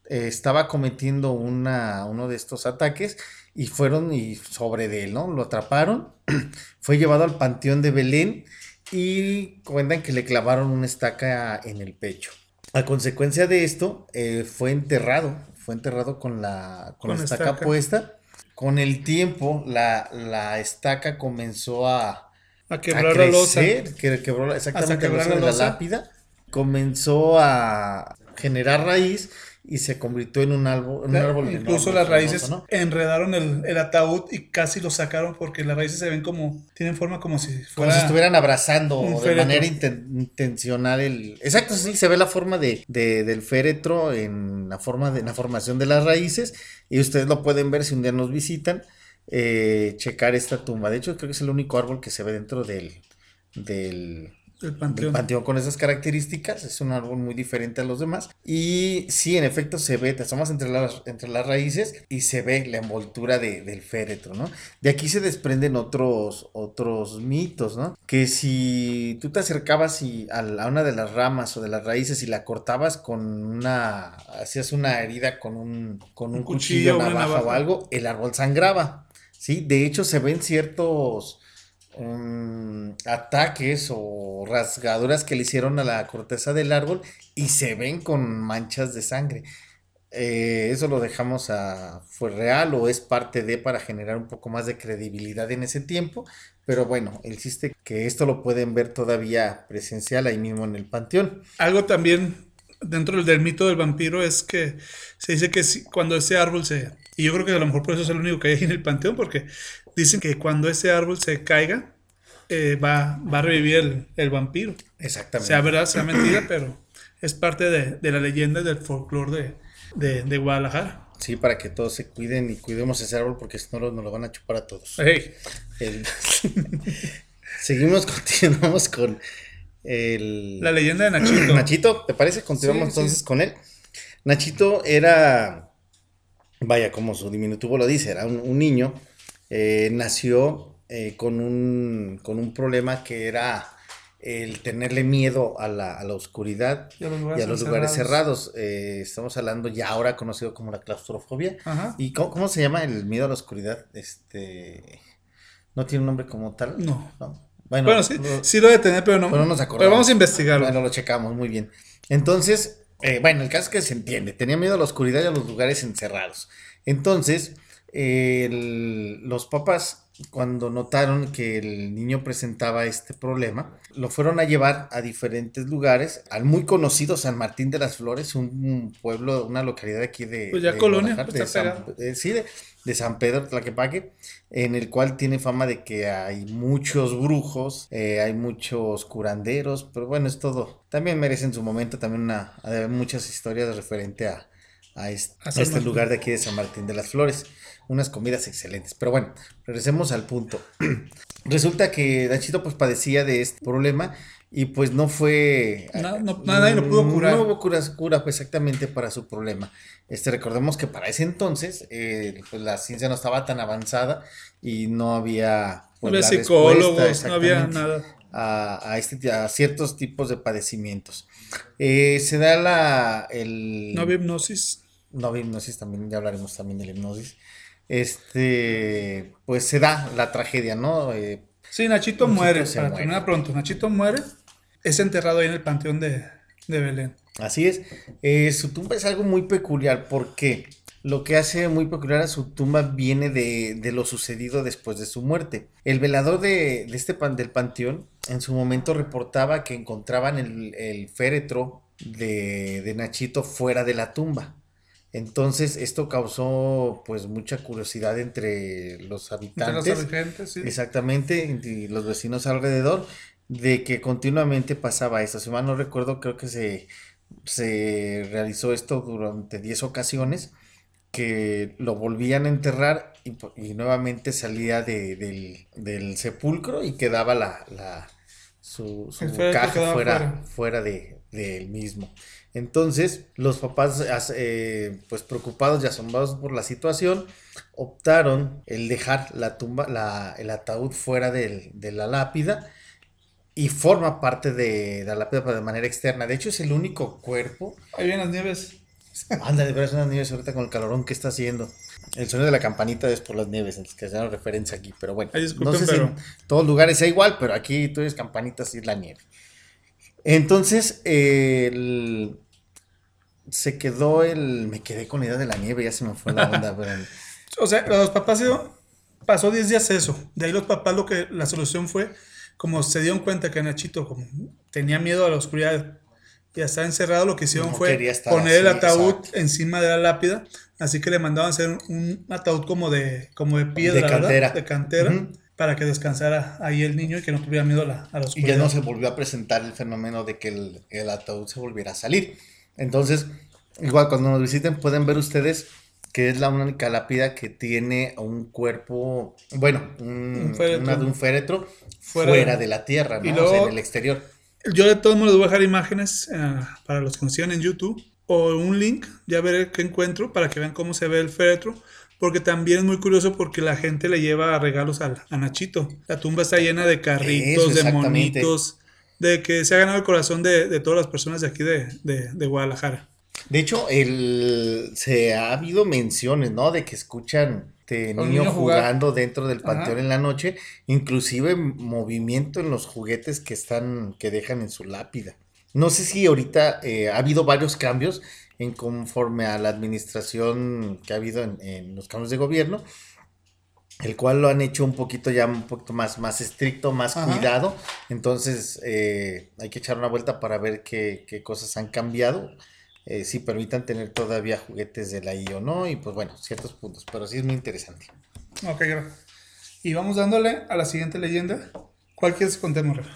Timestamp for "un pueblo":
178.34-179.46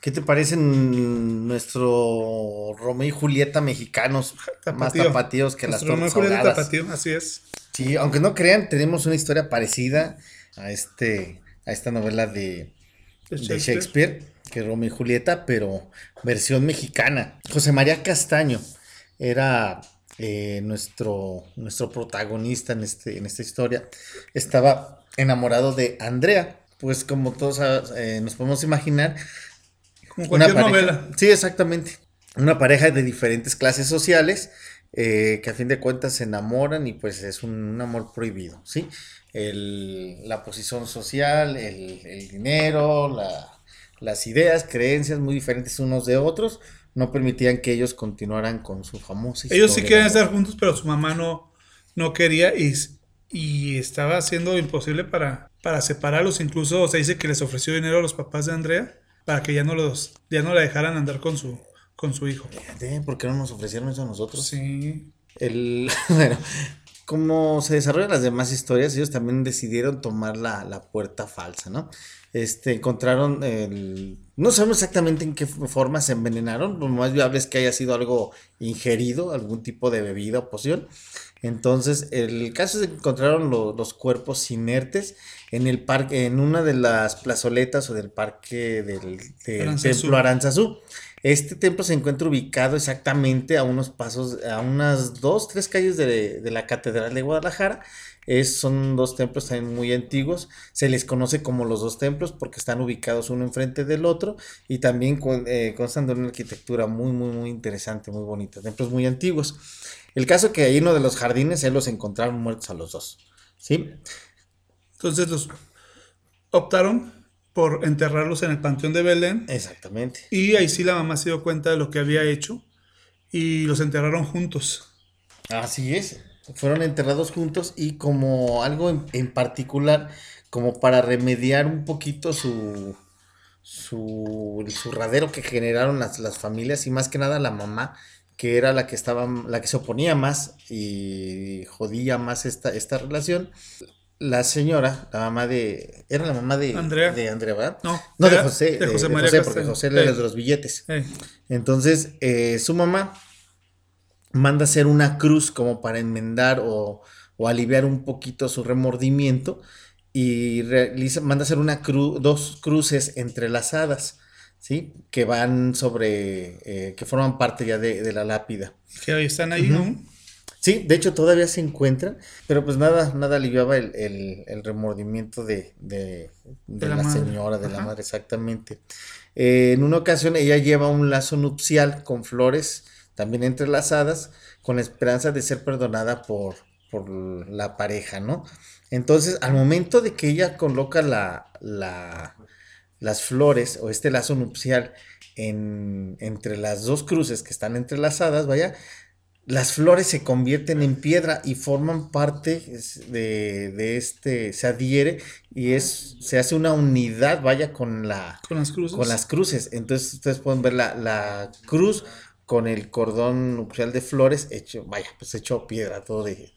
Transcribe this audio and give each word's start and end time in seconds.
¿Qué 0.00 0.10
te 0.12 0.22
parecen 0.22 1.48
nuestro 1.48 2.74
Romeo 2.78 3.08
y 3.08 3.10
Julieta 3.10 3.60
mexicanos? 3.60 4.34
Más 4.36 4.64
Tapatío. 4.64 5.04
tapatíos 5.04 5.56
que 5.56 5.66
las 5.66 5.84
tortas 5.84 6.14
tapatío, 6.14 6.86
así 6.92 7.10
es. 7.10 7.42
Sí, 7.74 7.96
aunque 7.96 8.20
no 8.20 8.34
crean, 8.34 8.68
tenemos 8.68 9.06
una 9.06 9.14
historia 9.16 9.48
parecida 9.48 10.18
a 10.56 10.70
este, 10.70 11.40
a 11.66 11.72
esta 11.72 11.90
novela 11.90 12.26
de, 12.26 12.72
De 13.30 13.36
de 13.38 13.58
Shakespeare, 13.58 14.22
que 14.50 14.60
es 14.60 14.66
Romeo 14.66 14.88
y 14.88 14.90
Julieta, 14.90 15.46
pero 15.46 15.90
versión 16.22 16.64
mexicana. 16.64 17.40
José 17.52 17.72
María 17.72 18.02
Castaño 18.02 18.60
era 19.18 19.80
eh, 20.18 20.60
nuestro, 20.62 21.44
nuestro 21.56 21.90
protagonista 21.90 22.72
en, 22.72 22.84
este, 22.84 23.18
en 23.18 23.26
esta 23.26 23.42
historia. 23.42 23.88
Estaba 24.34 25.04
enamorado 25.16 25.72
de 25.72 25.96
Andrea, 26.00 26.60
pues 26.78 27.04
como 27.04 27.32
todos 27.32 27.60
eh, 27.96 28.20
nos 28.22 28.34
podemos 28.34 28.62
imaginar, 28.62 29.16
Como 30.26 30.28
cualquier 30.28 30.54
pareja- 30.54 30.70
novela. 30.70 31.08
Sí, 31.16 31.30
exactamente. 31.30 31.98
Una 32.36 32.58
pareja 32.58 32.90
de 32.90 33.02
diferentes 33.02 33.56
clases 33.56 33.86
sociales 33.86 34.50
eh, 34.92 35.40
que 35.42 35.50
a 35.50 35.54
fin 35.54 35.68
de 35.68 35.80
cuentas 35.80 36.14
se 36.14 36.24
enamoran 36.24 36.86
y 36.86 36.92
pues 36.94 37.22
es 37.22 37.42
un, 37.42 37.52
un 37.52 37.80
amor 37.80 38.12
prohibido, 38.14 38.60
¿sí? 38.64 38.88
El- 39.32 40.28
la 40.28 40.44
posición 40.44 40.86
social, 40.86 41.56
el, 41.56 42.04
el 42.06 42.28
dinero, 42.28 43.08
la- 43.14 43.48
las 44.00 44.26
ideas, 44.26 44.64
creencias 44.68 45.18
muy 45.18 45.34
diferentes 45.34 45.78
unos 45.80 46.06
de 46.06 46.16
otros 46.16 46.60
no 46.94 47.12
permitían 47.12 47.58
que 47.58 47.72
ellos 47.72 47.94
continuaran 47.94 48.60
con 48.62 48.82
su 48.84 48.98
famosa 48.98 49.48
Ellos 49.50 49.72
sí 49.74 49.80
historia 49.80 49.88
quieren 49.88 50.04
de 50.06 50.10
amor. 50.10 50.22
estar 50.22 50.34
juntos, 50.34 50.56
pero 50.58 50.76
su 50.76 50.86
mamá 50.86 51.14
no, 51.14 51.52
no 51.94 52.12
quería 52.12 52.54
y, 52.56 52.72
y 53.30 53.78
estaba 53.78 54.16
haciendo 54.16 54.56
imposible 54.58 55.04
para, 55.04 55.50
para 55.62 55.80
separarlos. 55.80 56.40
Incluso 56.40 56.88
se 56.88 56.98
dice 56.98 57.18
que 57.18 57.28
les 57.28 57.42
ofreció 57.42 57.74
dinero 57.74 57.98
a 57.98 58.02
los 58.02 58.14
papás 58.14 58.46
de 58.46 58.52
Andrea 58.52 58.98
para 59.28 59.42
que 59.42 59.52
ya 59.52 59.62
no 59.62 59.74
los 59.74 60.14
ya 60.30 60.42
no 60.42 60.54
la 60.54 60.62
dejaran 60.62 60.96
andar 60.96 61.20
con 61.20 61.36
su 61.36 61.58
con 61.96 62.14
su 62.14 62.28
hijo. 62.28 62.48
Fíjate, 62.50 63.02
¿Por 63.02 63.18
qué 63.18 63.26
no 63.26 63.34
nos 63.34 63.50
ofrecieron 63.50 63.90
eso 63.90 64.02
a 64.02 64.06
nosotros? 64.06 64.46
Sí. 64.46 65.12
El, 65.38 65.90
bueno, 66.08 66.38
como 67.04 67.60
se 67.60 67.74
desarrollan 67.74 68.10
las 68.10 68.22
demás 68.22 68.52
historias, 68.52 68.94
ellos 68.96 69.10
también 69.10 69.44
decidieron 69.44 70.00
tomar 70.00 70.36
la, 70.36 70.64
la 70.64 70.82
puerta 70.90 71.26
falsa, 71.26 71.68
¿no? 71.70 71.90
Este, 72.32 72.72
encontraron 72.74 73.42
el... 73.42 74.18
No 74.36 74.50
sabemos 74.52 74.78
exactamente 74.78 75.24
en 75.24 75.34
qué 75.34 75.46
forma 75.46 76.00
se 76.00 76.12
envenenaron, 76.12 76.78
lo 76.78 76.88
más 76.88 77.12
viable 77.12 77.38
es 77.38 77.46
que 77.46 77.58
haya 77.58 77.72
sido 77.72 77.94
algo 77.94 78.32
ingerido, 78.60 79.32
algún 79.32 79.62
tipo 79.62 79.90
de 79.90 80.02
bebida 80.02 80.38
o 80.40 80.50
poción. 80.50 80.88
Entonces, 81.42 82.08
el 82.12 82.52
caso 82.52 82.80
es 82.80 82.88
que 82.88 82.94
encontraron 82.94 83.50
lo- 83.50 83.72
los 83.72 83.94
cuerpos 83.94 84.50
inertes 84.50 85.16
en 85.50 85.66
el 85.66 85.84
parque, 85.84 86.26
en 86.26 86.40
una 86.40 86.62
de 86.62 86.74
las 86.74 87.16
plazoletas 87.16 87.88
o 87.90 87.94
del 87.94 88.10
parque 88.10 88.82
del, 88.82 89.18
del 89.46 89.62
Aranzazú. 89.62 90.00
templo 90.00 90.16
Aranzazú. 90.16 90.78
Este 91.22 91.56
templo 91.56 91.82
se 91.82 91.94
encuentra 91.94 92.28
ubicado 92.28 92.76
exactamente 92.76 93.58
a 93.58 93.64
unos 93.64 93.90
pasos, 93.90 94.38
a 94.44 94.60
unas 94.60 95.20
dos, 95.20 95.48
tres 95.48 95.66
calles 95.66 95.96
de, 95.96 96.40
de 96.40 96.50
la 96.50 96.66
Catedral 96.66 97.12
de 97.12 97.22
Guadalajara. 97.22 97.82
Es, 98.26 98.58
son 98.58 98.94
dos 98.94 99.16
templos 99.16 99.46
también 99.46 99.74
muy 99.74 99.92
antiguos. 99.92 100.48
Se 100.72 100.88
les 100.88 101.04
conoce 101.06 101.42
como 101.42 101.64
los 101.64 101.80
dos 101.80 101.98
templos 101.98 102.30
porque 102.30 102.58
están 102.58 102.80
ubicados 102.80 103.30
uno 103.30 103.44
enfrente 103.44 103.84
del 103.86 104.04
otro 104.04 104.36
y 104.68 104.78
también 104.78 105.16
con, 105.16 105.44
eh, 105.46 105.74
constan 105.76 106.06
de 106.06 106.12
una 106.12 106.26
arquitectura 106.26 106.86
muy, 106.86 107.10
muy, 107.10 107.30
muy 107.30 107.48
interesante, 107.48 108.10
muy 108.10 108.22
bonita. 108.22 108.60
Templos 108.60 108.90
muy 108.90 109.06
antiguos. 109.06 109.56
El 110.14 110.26
caso 110.26 110.52
que 110.52 110.62
ahí 110.62 110.78
uno 110.78 110.92
de 110.94 111.00
los 111.00 111.16
jardines, 111.16 111.64
él 111.64 111.72
los 111.72 111.88
encontraron 111.88 112.38
muertos 112.38 112.68
a 112.70 112.74
los 112.74 112.92
dos. 112.92 113.18
¿Sí? 113.56 113.90
Entonces 114.98 115.28
los 115.28 115.48
optaron 116.50 117.12
por 117.52 117.84
enterrarlos 117.84 118.42
en 118.42 118.50
el 118.50 118.60
Panteón 118.60 118.92
de 118.92 119.02
Belén. 119.02 119.46
Exactamente. 119.48 120.26
Y 120.30 120.56
ahí 120.56 120.68
sí 120.68 120.82
la 120.82 120.96
mamá 120.96 121.16
se 121.16 121.30
dio 121.30 121.44
cuenta 121.44 121.70
de 121.70 121.76
lo 121.76 121.90
que 121.90 122.00
había 122.00 122.24
hecho 122.24 122.64
y 123.30 123.64
los 123.66 123.78
enterraron 123.78 124.24
juntos. 124.24 124.88
Así 125.50 125.94
es. 125.94 126.20
Fueron 126.54 126.82
enterrados 126.82 127.30
juntos 127.30 127.74
y 127.76 127.96
como 127.96 128.64
algo 128.64 128.90
en, 128.90 129.06
en 129.12 129.32
particular, 129.32 130.10
como 130.50 130.80
para 130.80 131.00
remediar 131.00 131.66
un 131.66 131.84
poquito 131.84 132.32
su, 132.32 132.96
su 133.62 134.64
el 134.66 134.72
zurradero 134.72 135.30
que 135.30 135.42
generaron 135.42 136.00
las, 136.00 136.18
las 136.18 136.38
familias 136.38 136.86
y 136.86 136.90
más 136.90 137.08
que 137.08 137.18
nada 137.18 137.38
la 137.38 137.50
mamá 137.50 137.96
que 138.36 138.56
era 138.56 138.72
la 138.72 138.86
que 138.86 138.94
estaba 138.94 139.26
la 139.46 139.60
que 139.60 139.66
se 139.66 139.76
oponía 139.76 140.14
más 140.14 140.54
y 140.70 141.66
jodía 141.68 142.18
más 142.18 142.46
esta, 142.46 142.70
esta 142.74 142.98
relación 142.98 143.50
la 144.20 144.42
señora, 144.44 145.08
la 145.12 145.20
mamá 145.20 145.46
de. 145.46 146.04
Era 146.08 146.26
la 146.26 146.32
mamá 146.34 146.56
de 146.56 146.74
Andrea. 146.76 147.12
De 147.12 147.28
Andrea, 147.28 147.54
¿verdad? 147.54 147.78
No, 147.84 148.00
No, 148.18 148.28
de 148.28 148.38
José. 148.38 148.72
de 148.72 148.78
De, 148.78 148.86
José 148.88 149.08
de 149.08 149.14
María 149.14 149.28
José, 149.30 149.42
porque. 149.42 149.64
José 149.64 149.86
era 149.88 150.02
Eh. 150.02 150.14
los 150.14 150.34
billetes. 150.34 150.84
Eh, 150.88 151.04
Entonces, 151.48 152.10
eh, 152.20 152.58
su 152.58 152.74
mamá 152.74 153.14
manda 154.32 154.64
hacer 154.64 154.86
una 154.86 155.18
cruz 155.18 155.50
como 155.50 155.80
para 155.80 155.98
enmendar 155.98 156.60
o, 156.62 157.02
o 157.36 157.48
aliviar 157.48 157.84
un 157.84 158.04
poquito 158.04 158.48
su 158.48 158.62
remordimiento 158.64 159.60
y 160.12 160.62
realiza, 160.62 161.20
manda 161.20 161.44
hacer 161.44 161.58
una 161.58 161.82
cru- 161.82 162.18
dos 162.18 162.58
cruces 162.60 163.16
entrelazadas, 163.16 164.18
¿sí? 164.58 164.94
Que 165.10 165.24
van 165.24 165.74
sobre, 165.74 166.58
eh, 166.64 166.94
que 166.96 167.04
forman 167.06 167.38
parte 167.38 167.64
ya 167.66 167.78
de, 167.78 168.02
de 168.02 168.12
la 168.12 168.24
lápida. 168.24 168.74
que 169.04 169.12
ahí 169.12 169.26
están 169.26 169.52
ahí. 169.52 169.68
¿no? 169.68 169.96
Sí, 170.60 170.84
de 170.88 170.94
hecho 170.96 171.14
todavía 171.14 171.46
se 171.46 171.60
encuentran, 171.60 172.18
pero 172.46 172.64
pues 172.64 172.76
nada, 172.76 173.12
nada 173.14 173.36
aliviaba 173.36 173.76
el, 173.76 173.94
el- 173.94 174.44
el 174.46 174.64
remordimiento 174.64 175.44
de, 175.44 175.74
de- 175.78 176.30
de 176.66 176.88
De 176.88 176.88
la 176.88 177.04
señora, 177.04 177.58
de 177.58 177.68
la 177.68 177.80
madre, 177.80 178.00
exactamente. 178.02 178.80
Eh, 179.34 179.72
en 179.74 179.84
una 179.84 179.98
ocasión 179.98 180.36
ella 180.36 180.56
lleva 180.58 180.88
un 180.88 181.10
lazo 181.10 181.36
nupcial 181.36 182.02
con 182.04 182.24
flores 182.24 182.84
también 183.14 183.42
entrelazadas, 183.44 184.30
con 184.62 184.76
la 184.76 184.82
esperanza 184.82 185.32
de 185.32 185.42
ser 185.42 185.64
perdonada 185.64 186.22
por, 186.22 186.56
por 186.90 187.08
la 187.48 187.76
pareja, 187.76 188.20
¿no? 188.20 188.44
Entonces, 188.90 189.38
al 189.42 189.52
momento 189.52 190.00
de 190.00 190.14
que 190.14 190.28
ella 190.28 190.56
coloca 190.56 191.02
la, 191.02 191.52
la- 191.60 192.36
las 193.00 193.22
flores 193.22 193.78
o 193.80 193.90
este 193.90 194.10
lazo 194.10 194.34
nupcial 194.34 194.92
en, 195.36 196.16
entre 196.20 196.56
las 196.56 196.84
dos 196.84 197.04
cruces 197.04 197.42
que 197.42 197.50
están 197.50 197.76
entrelazadas, 197.76 198.46
vaya, 198.46 198.74
las 199.48 199.72
flores 199.72 200.06
se 200.06 200.22
convierten 200.24 200.82
en 200.82 200.96
piedra 200.96 201.40
y 201.44 201.54
forman 201.54 202.10
parte 202.10 202.62
de, 203.08 203.72
de 203.72 203.96
este, 203.96 204.52
se 204.52 204.66
adhiere 204.66 205.18
y 205.54 205.72
es, 205.72 206.16
se 206.20 206.38
hace 206.38 206.54
una 206.54 206.72
unidad, 206.74 207.42
vaya, 207.42 207.72
con 207.72 208.06
la, 208.08 208.40
Con 208.48 208.58
las 208.58 208.72
cruces. 208.72 208.96
con 208.96 209.08
las 209.08 209.26
cruces. 209.26 209.70
Entonces 209.72 210.14
ustedes 210.14 210.38
pueden 210.40 210.62
ver 210.62 210.74
la, 210.74 210.94
la 210.94 211.50
cruz 211.66 212.04
con 212.46 212.66
el 212.66 212.90
cordón 212.90 213.56
nupcial 213.56 213.92
de 213.92 214.00
flores 214.02 214.48
hecho, 214.50 214.84
vaya, 214.84 215.08
pues 215.18 215.34
hecho 215.34 215.66
piedra, 215.66 216.04
todo 216.04 216.24
de, 216.24 216.52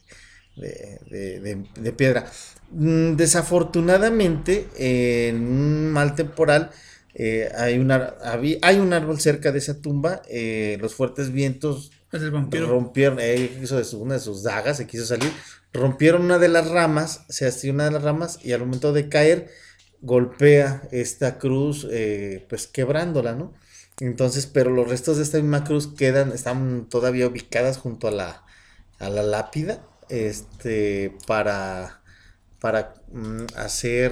de, 1.10 1.66
de- 1.82 1.92
piedra. 1.94 2.30
Mm, 2.72 3.16
Desafortunadamente, 3.16 4.68
en 4.78 5.36
un 5.48 5.92
mal 5.92 6.16
temporal, 6.16 6.72
eh, 7.14 7.50
hay, 7.58 7.78
una, 7.80 8.16
hay 8.62 8.80
un 8.80 8.94
árbol 8.94 9.20
cerca 9.20 9.52
de 9.52 9.60
esa 9.60 9.82
tumba, 9.82 10.22
eh, 10.30 10.78
los 10.82 10.96
fuertes 10.96 11.32
vientos 11.32 11.92
Es 12.12 12.22
el 12.22 12.32
vampiro. 12.32 12.68
rompieron, 12.68 13.20
eh, 13.22 13.60
hizo 13.62 13.80
una 13.98 14.16
de 14.16 14.20
sus 14.20 14.44
dagas, 14.44 14.78
se 14.78 14.88
quiso 14.88 15.06
salir, 15.06 15.32
rompieron 15.72 16.24
una 16.24 16.40
de 16.40 16.50
las 16.50 16.70
ramas, 16.70 17.26
se 17.30 17.46
hastió 17.46 17.72
una 17.72 17.86
de 17.86 17.92
las 17.92 18.04
ramas 18.04 18.40
y 18.44 18.52
al 18.52 18.60
momento 18.60 18.92
de 18.92 19.08
caer 19.08 19.50
golpea 20.02 20.88
esta 20.92 21.38
cruz, 21.38 21.88
eh, 21.90 22.46
pues 22.50 22.68
quebrándola, 22.68 23.34
¿no? 23.34 23.54
Entonces, 24.00 24.48
pero 24.48 24.72
los 24.72 24.90
restos 24.90 25.18
de 25.18 25.24
esta 25.24 25.38
misma 25.38 25.64
cruz 25.64 25.88
quedan, 25.96 26.32
están 26.32 26.90
todavía 26.90 27.28
ubicadas 27.28 27.78
junto 27.78 28.08
a 28.08 28.12
la, 28.12 28.44
a 29.00 29.10
la 29.10 29.24
lápida, 29.24 29.82
este, 30.10 31.16
para, 31.28 32.02
para 32.60 32.96
mm, 33.12 33.46
hacer, 33.56 34.12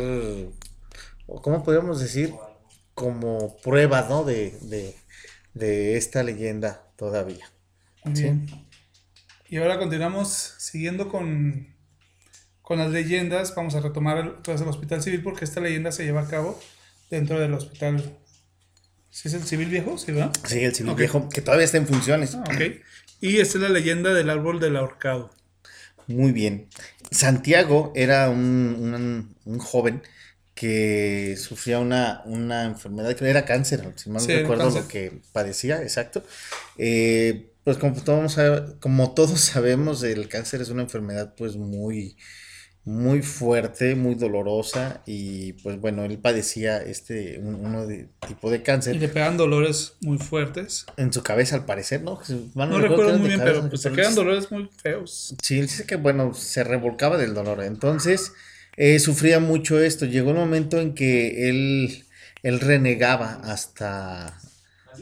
¿cómo 1.41 1.63
podríamos 1.63 1.99
decir? 1.99 2.33
Como 2.93 3.57
prueba, 3.57 4.07
¿no? 4.09 4.23
De, 4.23 4.95
de 5.53 5.97
esta 5.97 6.23
leyenda 6.23 6.83
todavía. 6.95 7.49
Bien. 8.05 8.47
Y 9.49 9.57
ahora 9.57 9.79
continuamos 9.79 10.55
siguiendo 10.59 11.09
con, 11.09 11.67
con 12.61 12.79
las 12.79 12.91
leyendas. 12.91 13.55
Vamos 13.55 13.75
a 13.75 13.81
retomar 13.81 14.17
el, 14.19 14.27
otra 14.29 14.53
vez 14.53 14.61
el 14.61 14.67
Hospital 14.69 15.01
Civil 15.03 15.23
porque 15.23 15.45
esta 15.45 15.61
leyenda 15.61 15.91
se 15.91 16.03
lleva 16.05 16.21
a 16.21 16.27
cabo 16.27 16.59
dentro 17.09 17.39
del 17.39 17.53
hospital. 17.53 18.17
¿Sí 19.09 19.27
es 19.27 19.33
el 19.33 19.43
civil 19.43 19.69
viejo? 19.69 19.97
¿Sí, 19.97 20.11
verdad? 20.11 20.31
Sí, 20.45 20.59
el 20.59 20.75
civil 20.75 20.93
viejo, 20.95 21.29
que 21.29 21.41
todavía 21.41 21.65
está 21.65 21.77
en 21.77 21.87
funciones. 21.87 22.35
Ah, 22.35 22.43
ok. 22.47 22.61
Y 23.21 23.37
esta 23.39 23.57
es 23.57 23.63
la 23.63 23.69
leyenda 23.69 24.13
del 24.13 24.29
árbol 24.29 24.59
del 24.59 24.77
ahorcado. 24.77 25.31
Muy 26.07 26.31
bien. 26.31 26.67
Santiago 27.11 27.91
era 27.95 28.29
un, 28.29 28.39
un- 28.39 29.35
un 29.45 29.59
joven 29.59 30.01
que 30.55 31.35
sufría 31.37 31.79
una, 31.79 32.21
una 32.25 32.65
enfermedad 32.65 33.15
que 33.15 33.29
era 33.29 33.45
cáncer, 33.45 33.93
si 33.95 34.09
mal 34.09 34.21
no 34.21 34.25
Sí, 34.27 34.33
recuerdo 34.33 34.69
lo 34.69 34.87
que 34.87 35.21
padecía, 35.31 35.81
exacto. 35.81 36.23
Eh, 36.77 37.48
pues 37.63 37.77
como 37.77 38.01
todos, 38.01 38.37
como 38.79 39.13
todos 39.13 39.39
sabemos, 39.39 40.03
el 40.03 40.27
cáncer 40.27 40.61
es 40.61 40.69
una 40.69 40.83
enfermedad 40.83 41.33
pues 41.35 41.55
muy, 41.55 42.15
muy 42.85 43.21
fuerte, 43.21 43.95
muy 43.95 44.15
dolorosa 44.15 45.03
y 45.05 45.53
pues 45.53 45.79
bueno, 45.79 46.05
él 46.05 46.17
padecía 46.17 46.77
este, 46.77 47.37
un, 47.39 47.55
uno 47.55 47.85
de, 47.85 48.09
tipo 48.27 48.49
de 48.49 48.57
Y 48.57 48.61
cáncer 48.61 48.95
le 48.95 49.09
pegan 49.09 49.37
dolores 49.37 49.93
muy 50.01 50.17
fuertes. 50.17 50.85
en 50.97 51.13
su 51.13 51.21
cabeza 51.21 51.55
al 51.55 51.65
parecer, 51.65 52.01
¿no? 52.01 52.19
No, 52.55 52.79
recuerdo 52.79 53.17
muy 53.17 53.27
bien, 53.27 53.39
cabeza, 53.39 53.57
pero 53.59 53.69
pues, 53.69 53.81
se 53.81 53.91
quedan 53.91 54.15
dolores 54.15 54.51
muy 54.51 54.69
feos. 54.81 55.35
Sí, 55.43 55.59
él 55.59 55.67
dice 55.67 55.85
que, 55.85 55.97
bueno, 55.97 56.33
se 56.33 56.63
revolcaba 56.63 57.17
del 57.17 57.33
dolor. 57.33 57.63
Entonces, 57.63 58.31
eh, 58.77 58.97
sufría 58.99 59.39
mucho 59.39 59.79
esto. 59.79 60.05
Llegó 60.05 60.31
un 60.31 60.37
momento 60.37 60.79
en 60.79 60.95
que 60.95 61.49
él, 61.49 62.05
él 62.41 62.59
renegaba 62.59 63.33
hasta 63.43 64.39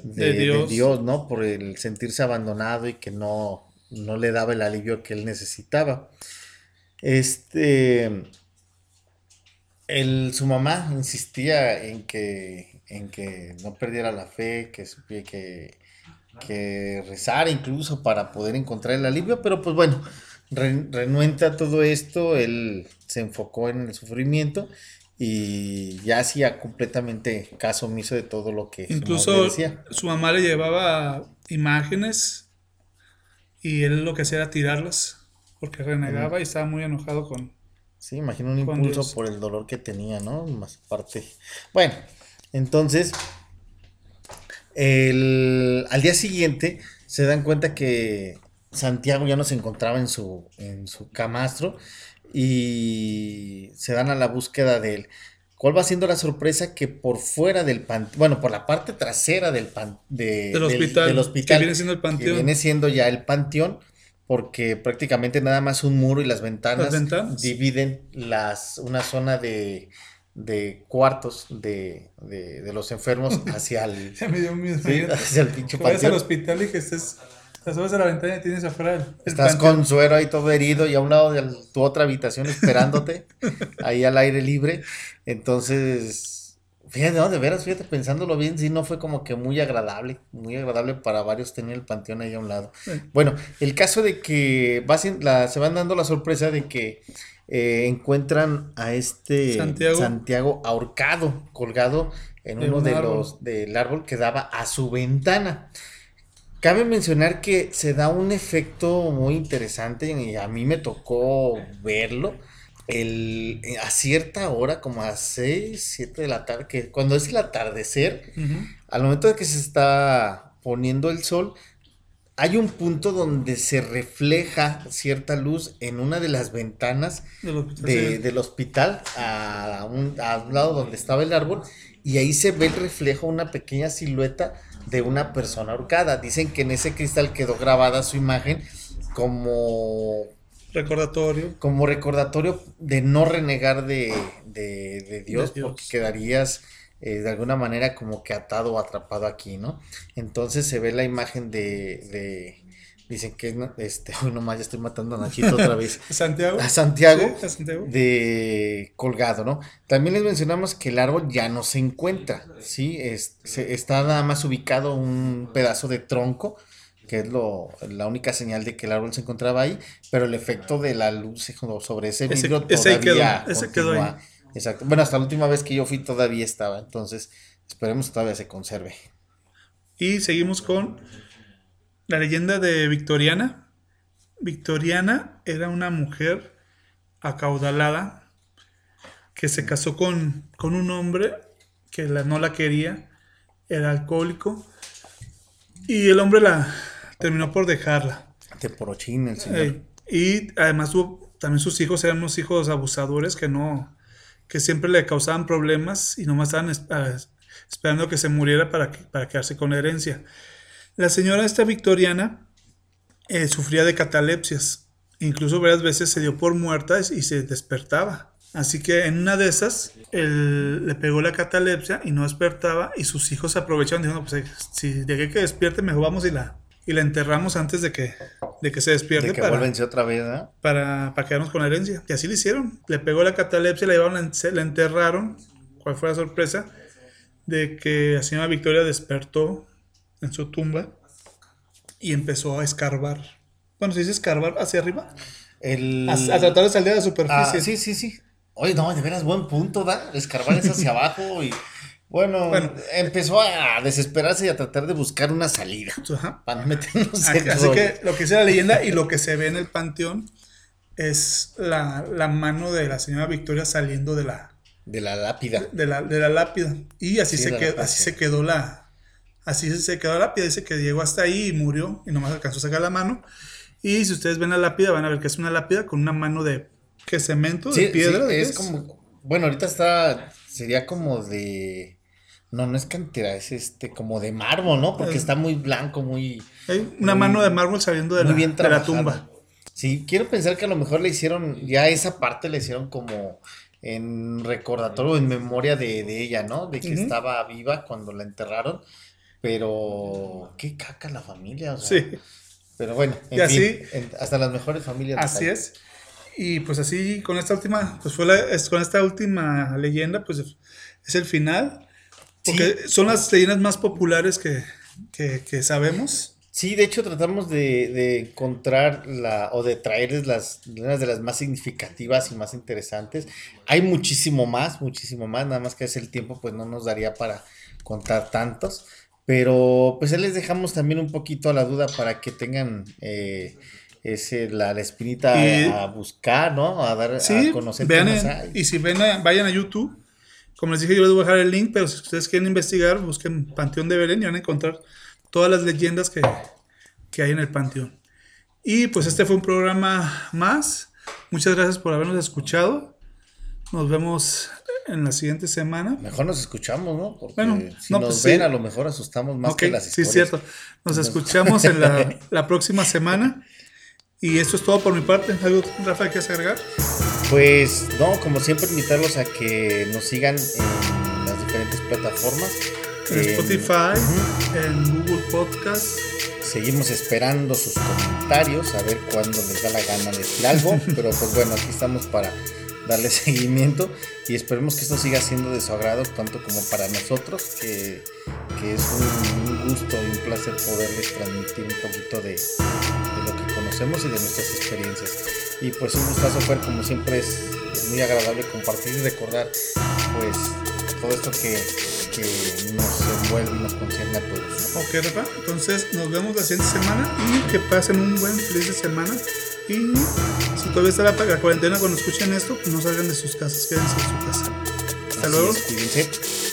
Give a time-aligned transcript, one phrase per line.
[0.03, 1.01] de, De de Dios.
[1.01, 1.27] ¿no?
[1.27, 6.09] Por el sentirse abandonado y que no, no le daba el alivio que él necesitaba.
[7.01, 8.23] Este,
[9.87, 14.85] el, su mamá insistía en que, en que no perdiera la fe, que
[15.23, 15.77] que,
[16.39, 20.01] que rezara incluso para poder encontrar el alivio, pero pues bueno,
[20.51, 24.69] renuente a todo esto, él se enfocó en el sufrimiento
[25.17, 29.83] y ya hacía completamente caso omiso de todo lo que su madre Incluso decía.
[29.89, 32.49] su mamá le llevaba imágenes
[33.61, 35.27] y él lo que hacía era tirarlas
[35.59, 37.51] porque renegaba y estaba muy enojado con...
[37.97, 39.13] Sí, imagino un impulso Dios.
[39.15, 40.45] por el dolor que tenía, ¿no?
[40.45, 41.23] Más aparte.
[41.73, 41.95] Bueno,
[42.53, 43.11] entonces,
[44.75, 48.39] el- al día siguiente se dan cuenta que
[48.71, 51.77] Santiago ya no se encontraba en su, en su camastro
[52.33, 55.07] y se dan a la búsqueda de él.
[55.55, 56.75] ¿Cuál va siendo la sorpresa?
[56.75, 61.07] Que por fuera del panteón, bueno, por la parte trasera del, pan, de- Del hospital,
[61.07, 62.35] del hospital, que viene siendo el que panteón.
[62.35, 63.79] viene siendo ya el panteón,
[64.27, 67.41] porque prácticamente nada más un muro y las ventanas, Las ventanas.
[67.41, 69.89] dividen las, una zona de,
[70.35, 74.75] de cuartos de, de, de los enfermos hacia el, Ya me dio miedo.
[74.77, 75.13] sí, imagínate.
[75.15, 76.21] hacia el pinche Que vayas al panteón.
[76.21, 77.17] hospital y que estés.
[77.67, 79.03] Te subes a la ventana y tienes afuera el.
[79.25, 83.27] Estás con suero ahí todo herido y a un lado de tu otra habitación esperándote,
[83.83, 84.83] ahí al aire libre.
[85.25, 90.19] Entonces, fíjate, no, de veras, fíjate, pensándolo bien, sí, no fue como que muy agradable,
[90.31, 92.71] muy agradable para varios tener el panteón ahí a un lado.
[92.85, 93.01] Sí.
[93.11, 97.01] Bueno, el caso de que va sin- la- se van dando la sorpresa de que
[97.49, 99.97] eh, encuentran a este Santiago.
[99.97, 102.11] Santiago ahorcado, colgado
[102.45, 103.17] en uno un de árbol.
[103.17, 105.69] los del árbol que daba a su ventana.
[106.67, 112.35] Cabe mencionar que se da un efecto muy interesante y a mí me tocó verlo.
[112.89, 117.37] El, a cierta hora, como a 6, 7 de la tarde, que cuando es el
[117.37, 118.33] atardecer,
[118.89, 121.53] al momento de que se está poniendo el sol,
[122.35, 127.85] hay un punto donde se refleja cierta luz en una de las ventanas Del hospital,
[127.85, 128.17] de- sí.
[128.17, 131.61] del hospital a un, a un lado donde estaba el árbol
[132.03, 134.53] y ahí se ve el reflejo, una pequeña silueta
[134.89, 136.17] de una persona ahorcada.
[136.17, 138.63] Dicen que en ese cristal quedó grabada su imagen
[139.13, 140.25] como,
[140.73, 141.55] Recordatorio.
[141.59, 144.13] como recordatorio de no renegar de,
[144.45, 145.67] de- de Dios, Dios.
[145.69, 146.63] porque quedarías
[147.01, 149.79] eh, de alguna manera como que atado o atrapado aquí, ¿no?
[150.15, 152.63] Entonces se ve la imagen de...
[153.09, 155.99] Dicen que no- este, hoy nomás ya estoy matando a Nachito otra vez.
[156.09, 156.59] Santiago.
[156.59, 157.85] A Santiago Sí, a Santiago.
[157.87, 159.59] de colgado, ¿no?
[159.87, 162.97] También les mencionamos que el árbol ya no se encuentra, ¿sí?
[162.99, 166.57] Es- se- está nada más ubicado un pedazo de tronco,
[167.07, 169.79] que es lo, la única señal de que el árbol se encontraba ahí,
[170.11, 173.71] pero el efecto de la luz sobre ese Ese- vidrio ese ahí todavía quedó, ese
[173.71, 174.15] quedó ahí.
[174.53, 174.83] Exacto.
[174.85, 177.29] Bueno, hasta la última vez que yo fui todavía estaba, entonces
[177.69, 178.95] esperemos que todavía se conserve.
[179.97, 180.99] Y seguimos con
[182.07, 183.67] la leyenda de Victoriana.
[184.39, 186.55] Victoriana era una mujer
[187.21, 188.31] acaudalada
[189.33, 191.33] que se casó con, con un hombre
[191.91, 193.09] que la- no la quería,
[193.69, 194.65] era alcohólico,
[195.87, 196.73] y el hombre la
[197.19, 198.35] terminó por dejarla.
[198.61, 199.59] De porochín, el señor.
[199.59, 203.95] Eh, y además tuvo, también sus hijos eran unos hijos abusadores que no,
[204.47, 206.69] que siempre le causaban problemas y nomás estaban
[207.69, 210.23] esperando que se muriera para, que- para quedarse con la herencia.
[210.97, 212.49] La señora esta victoriana
[213.29, 214.89] eh, sufría de catalepsias.
[215.19, 218.33] Incluso varias veces se dio por muerta y se despertaba.
[218.53, 222.93] Así que en una de esas, él le pegó la catalepsia y no despertaba.
[222.97, 226.57] Y sus hijos aprovecharon diciendo: Pues eh, si de que despierte, mejor vamos y la,
[226.87, 228.15] y la enterramos antes de que,
[228.63, 229.27] de que se despierte.
[229.27, 230.51] De que para, otra vez, ¿no?
[230.61, 232.01] para, para quedarnos con la herencia.
[232.07, 232.79] Y así lo hicieron.
[232.87, 235.37] Le pegó la catalepsia, la llevaron, la enterraron.
[235.83, 236.65] ¿Cuál fue la sorpresa?
[237.45, 239.66] De que la señora Victoria despertó
[240.21, 240.89] en su tumba
[241.99, 243.21] y empezó a escarbar.
[243.79, 245.13] Bueno, se dice escarbar hacia arriba.
[245.59, 246.07] El...
[246.09, 247.59] A, a tratar de salir de la superficie.
[247.59, 248.19] Ah, sí, sí, sí.
[248.53, 250.09] Oye, no, de veras, buen punto, ¿da?
[250.13, 251.51] Escarbar es hacia abajo y...
[252.09, 252.71] Bueno, Bueno.
[252.93, 256.41] empezó a desesperarse y a tratar de buscar una salida Ajá.
[256.45, 257.73] para no meternos Así en así rollo.
[257.73, 260.29] que lo que dice la leyenda y lo que se ve en el panteón
[260.95, 264.51] es la, la mano de la señora Victoria saliendo de la,
[264.85, 265.63] De la lápida.
[265.73, 266.75] de la, de la lápida.
[266.97, 268.03] Y así, Sí, se, quedó, así sí.
[268.05, 268.86] se quedó la.
[269.47, 270.45] Así se quedó la lápida.
[270.45, 272.03] Dice que llegó hasta ahí y murió.
[272.05, 273.23] Y nomás alcanzó a sacar la mano.
[273.81, 276.11] Y si ustedes ven la lápida, van a ver que es una lápida con una
[276.13, 276.69] mano de.
[277.05, 277.71] ¿Qué cemento?
[277.71, 278.19] Sí, ¿De piedra?
[278.21, 279.19] sí, ¿De qué es como...
[279.23, 280.31] Bueno, ahorita está...
[280.47, 281.97] Sería como de...
[282.51, 284.97] No, no es cantera, es este, como de mármol, ¿no?
[284.97, 285.17] Porque Eh.
[285.17, 286.41] está muy blanco, muy...
[286.67, 289.29] Hay una Muy- mano de mármol saliendo de, la, bien de la tumba.
[289.73, 293.39] Sí, quiero pensar que a lo mejor le hicieron, ya esa parte le hicieron como
[293.81, 296.67] en recordatorio, en memoria de, de ella, ¿no?
[296.67, 298.81] De que estaba viva cuando la enterraron,
[299.47, 302.17] pero qué caca la familia, o sea, Sí,
[302.77, 305.19] pero bueno, en Y así- fin, en- hasta las mejores familias.
[305.23, 305.51] así hay.
[305.51, 305.73] es.
[306.35, 310.43] Y pues así, con esta última, pues fue la, es- con esta última leyenda, pues
[311.05, 311.87] es el final.
[312.45, 314.63] Porque son las leyendas más populares que,
[315.11, 316.35] que, que sabemos.
[316.51, 321.19] Sí, de hecho tratamos de, de encontrar la, o de traerles las, unas de las
[321.19, 323.27] más significativas y más interesantes.
[323.67, 327.13] Hay muchísimo más, muchísimo más, nada más que es el tiempo, pues no nos daría
[327.15, 327.43] para
[327.83, 328.85] contar tantos.
[329.27, 333.57] Pero pues ahí les dejamos también un poquito a la duda para que tengan eh,
[334.01, 336.81] ese, la, la espinita Y- a, buscar, ¿no?
[336.81, 338.51] A dar Sí, a conocer vean qué más en- hay.
[338.53, 340.01] y si ven, a- vayan a YouTube.
[340.55, 342.99] Como les dije, yo les voy a dejar el link, pero si ustedes quieren investigar,
[342.99, 344.79] busquen Panteón de Belén y van a encontrar
[345.29, 346.21] todas las leyendas que,
[347.11, 347.99] que hay en el Panteón.
[348.63, 350.93] Y pues este fue un programa más.
[351.31, 352.96] Muchas gracias por habernos escuchado.
[353.71, 354.49] Nos vemos
[354.87, 355.97] en la siguiente semana.
[356.01, 357.17] Mejor nos escuchamos, ¿no?
[357.19, 358.43] Porque Bueno, si no, nos pues, ven, sí.
[358.43, 360.07] a lo mejor asustamos más que las sí, historias.
[360.07, 360.41] es cierto.
[360.85, 363.45] Nos escuchamos en la, la próxima semana.
[364.19, 365.37] Y esto es todo por mi parte.
[365.43, 366.57] ¿Algo, Rafa, que quieres agregar?
[367.29, 372.49] Pues no, como siempre invitarlos a que nos sigan en las diferentes plataformas.
[373.11, 373.99] En Spotify,
[374.55, 375.99] en Google Podcast.
[376.41, 381.09] Seguimos esperando sus comentarios, a ver cuándo les da la gana de decir algo, pero
[381.09, 382.33] pues bueno, aquí estamos para
[382.87, 383.89] darle seguimiento
[384.27, 388.03] y esperemos que esto siga siendo de su agrado tanto como para nosotros, que,
[388.59, 393.53] que es un, gusto y un placer poderles transmitir un poquito de, de, lo que
[393.53, 395.11] conocemos y de nuestras experiencias.
[395.61, 399.49] Y pues un gustazo fue como siempre es muy agradable compartir y recordar
[400.19, 400.37] pues
[401.01, 401.57] todo esto que,
[402.15, 404.75] que nos envuelve y nos concierne a todos.
[404.75, 408.73] Ok, Rafa, entonces nos vemos la siguiente semana y que pasen un buen feliz de
[408.73, 409.13] semana.
[409.69, 409.93] Y
[410.57, 413.67] si todavía está la, la cuarentena cuando escuchen esto, pues no salgan de sus casas,
[413.67, 414.51] quédense en su casa.
[415.09, 415.51] Hasta Así luego.
[415.51, 416.46] Es.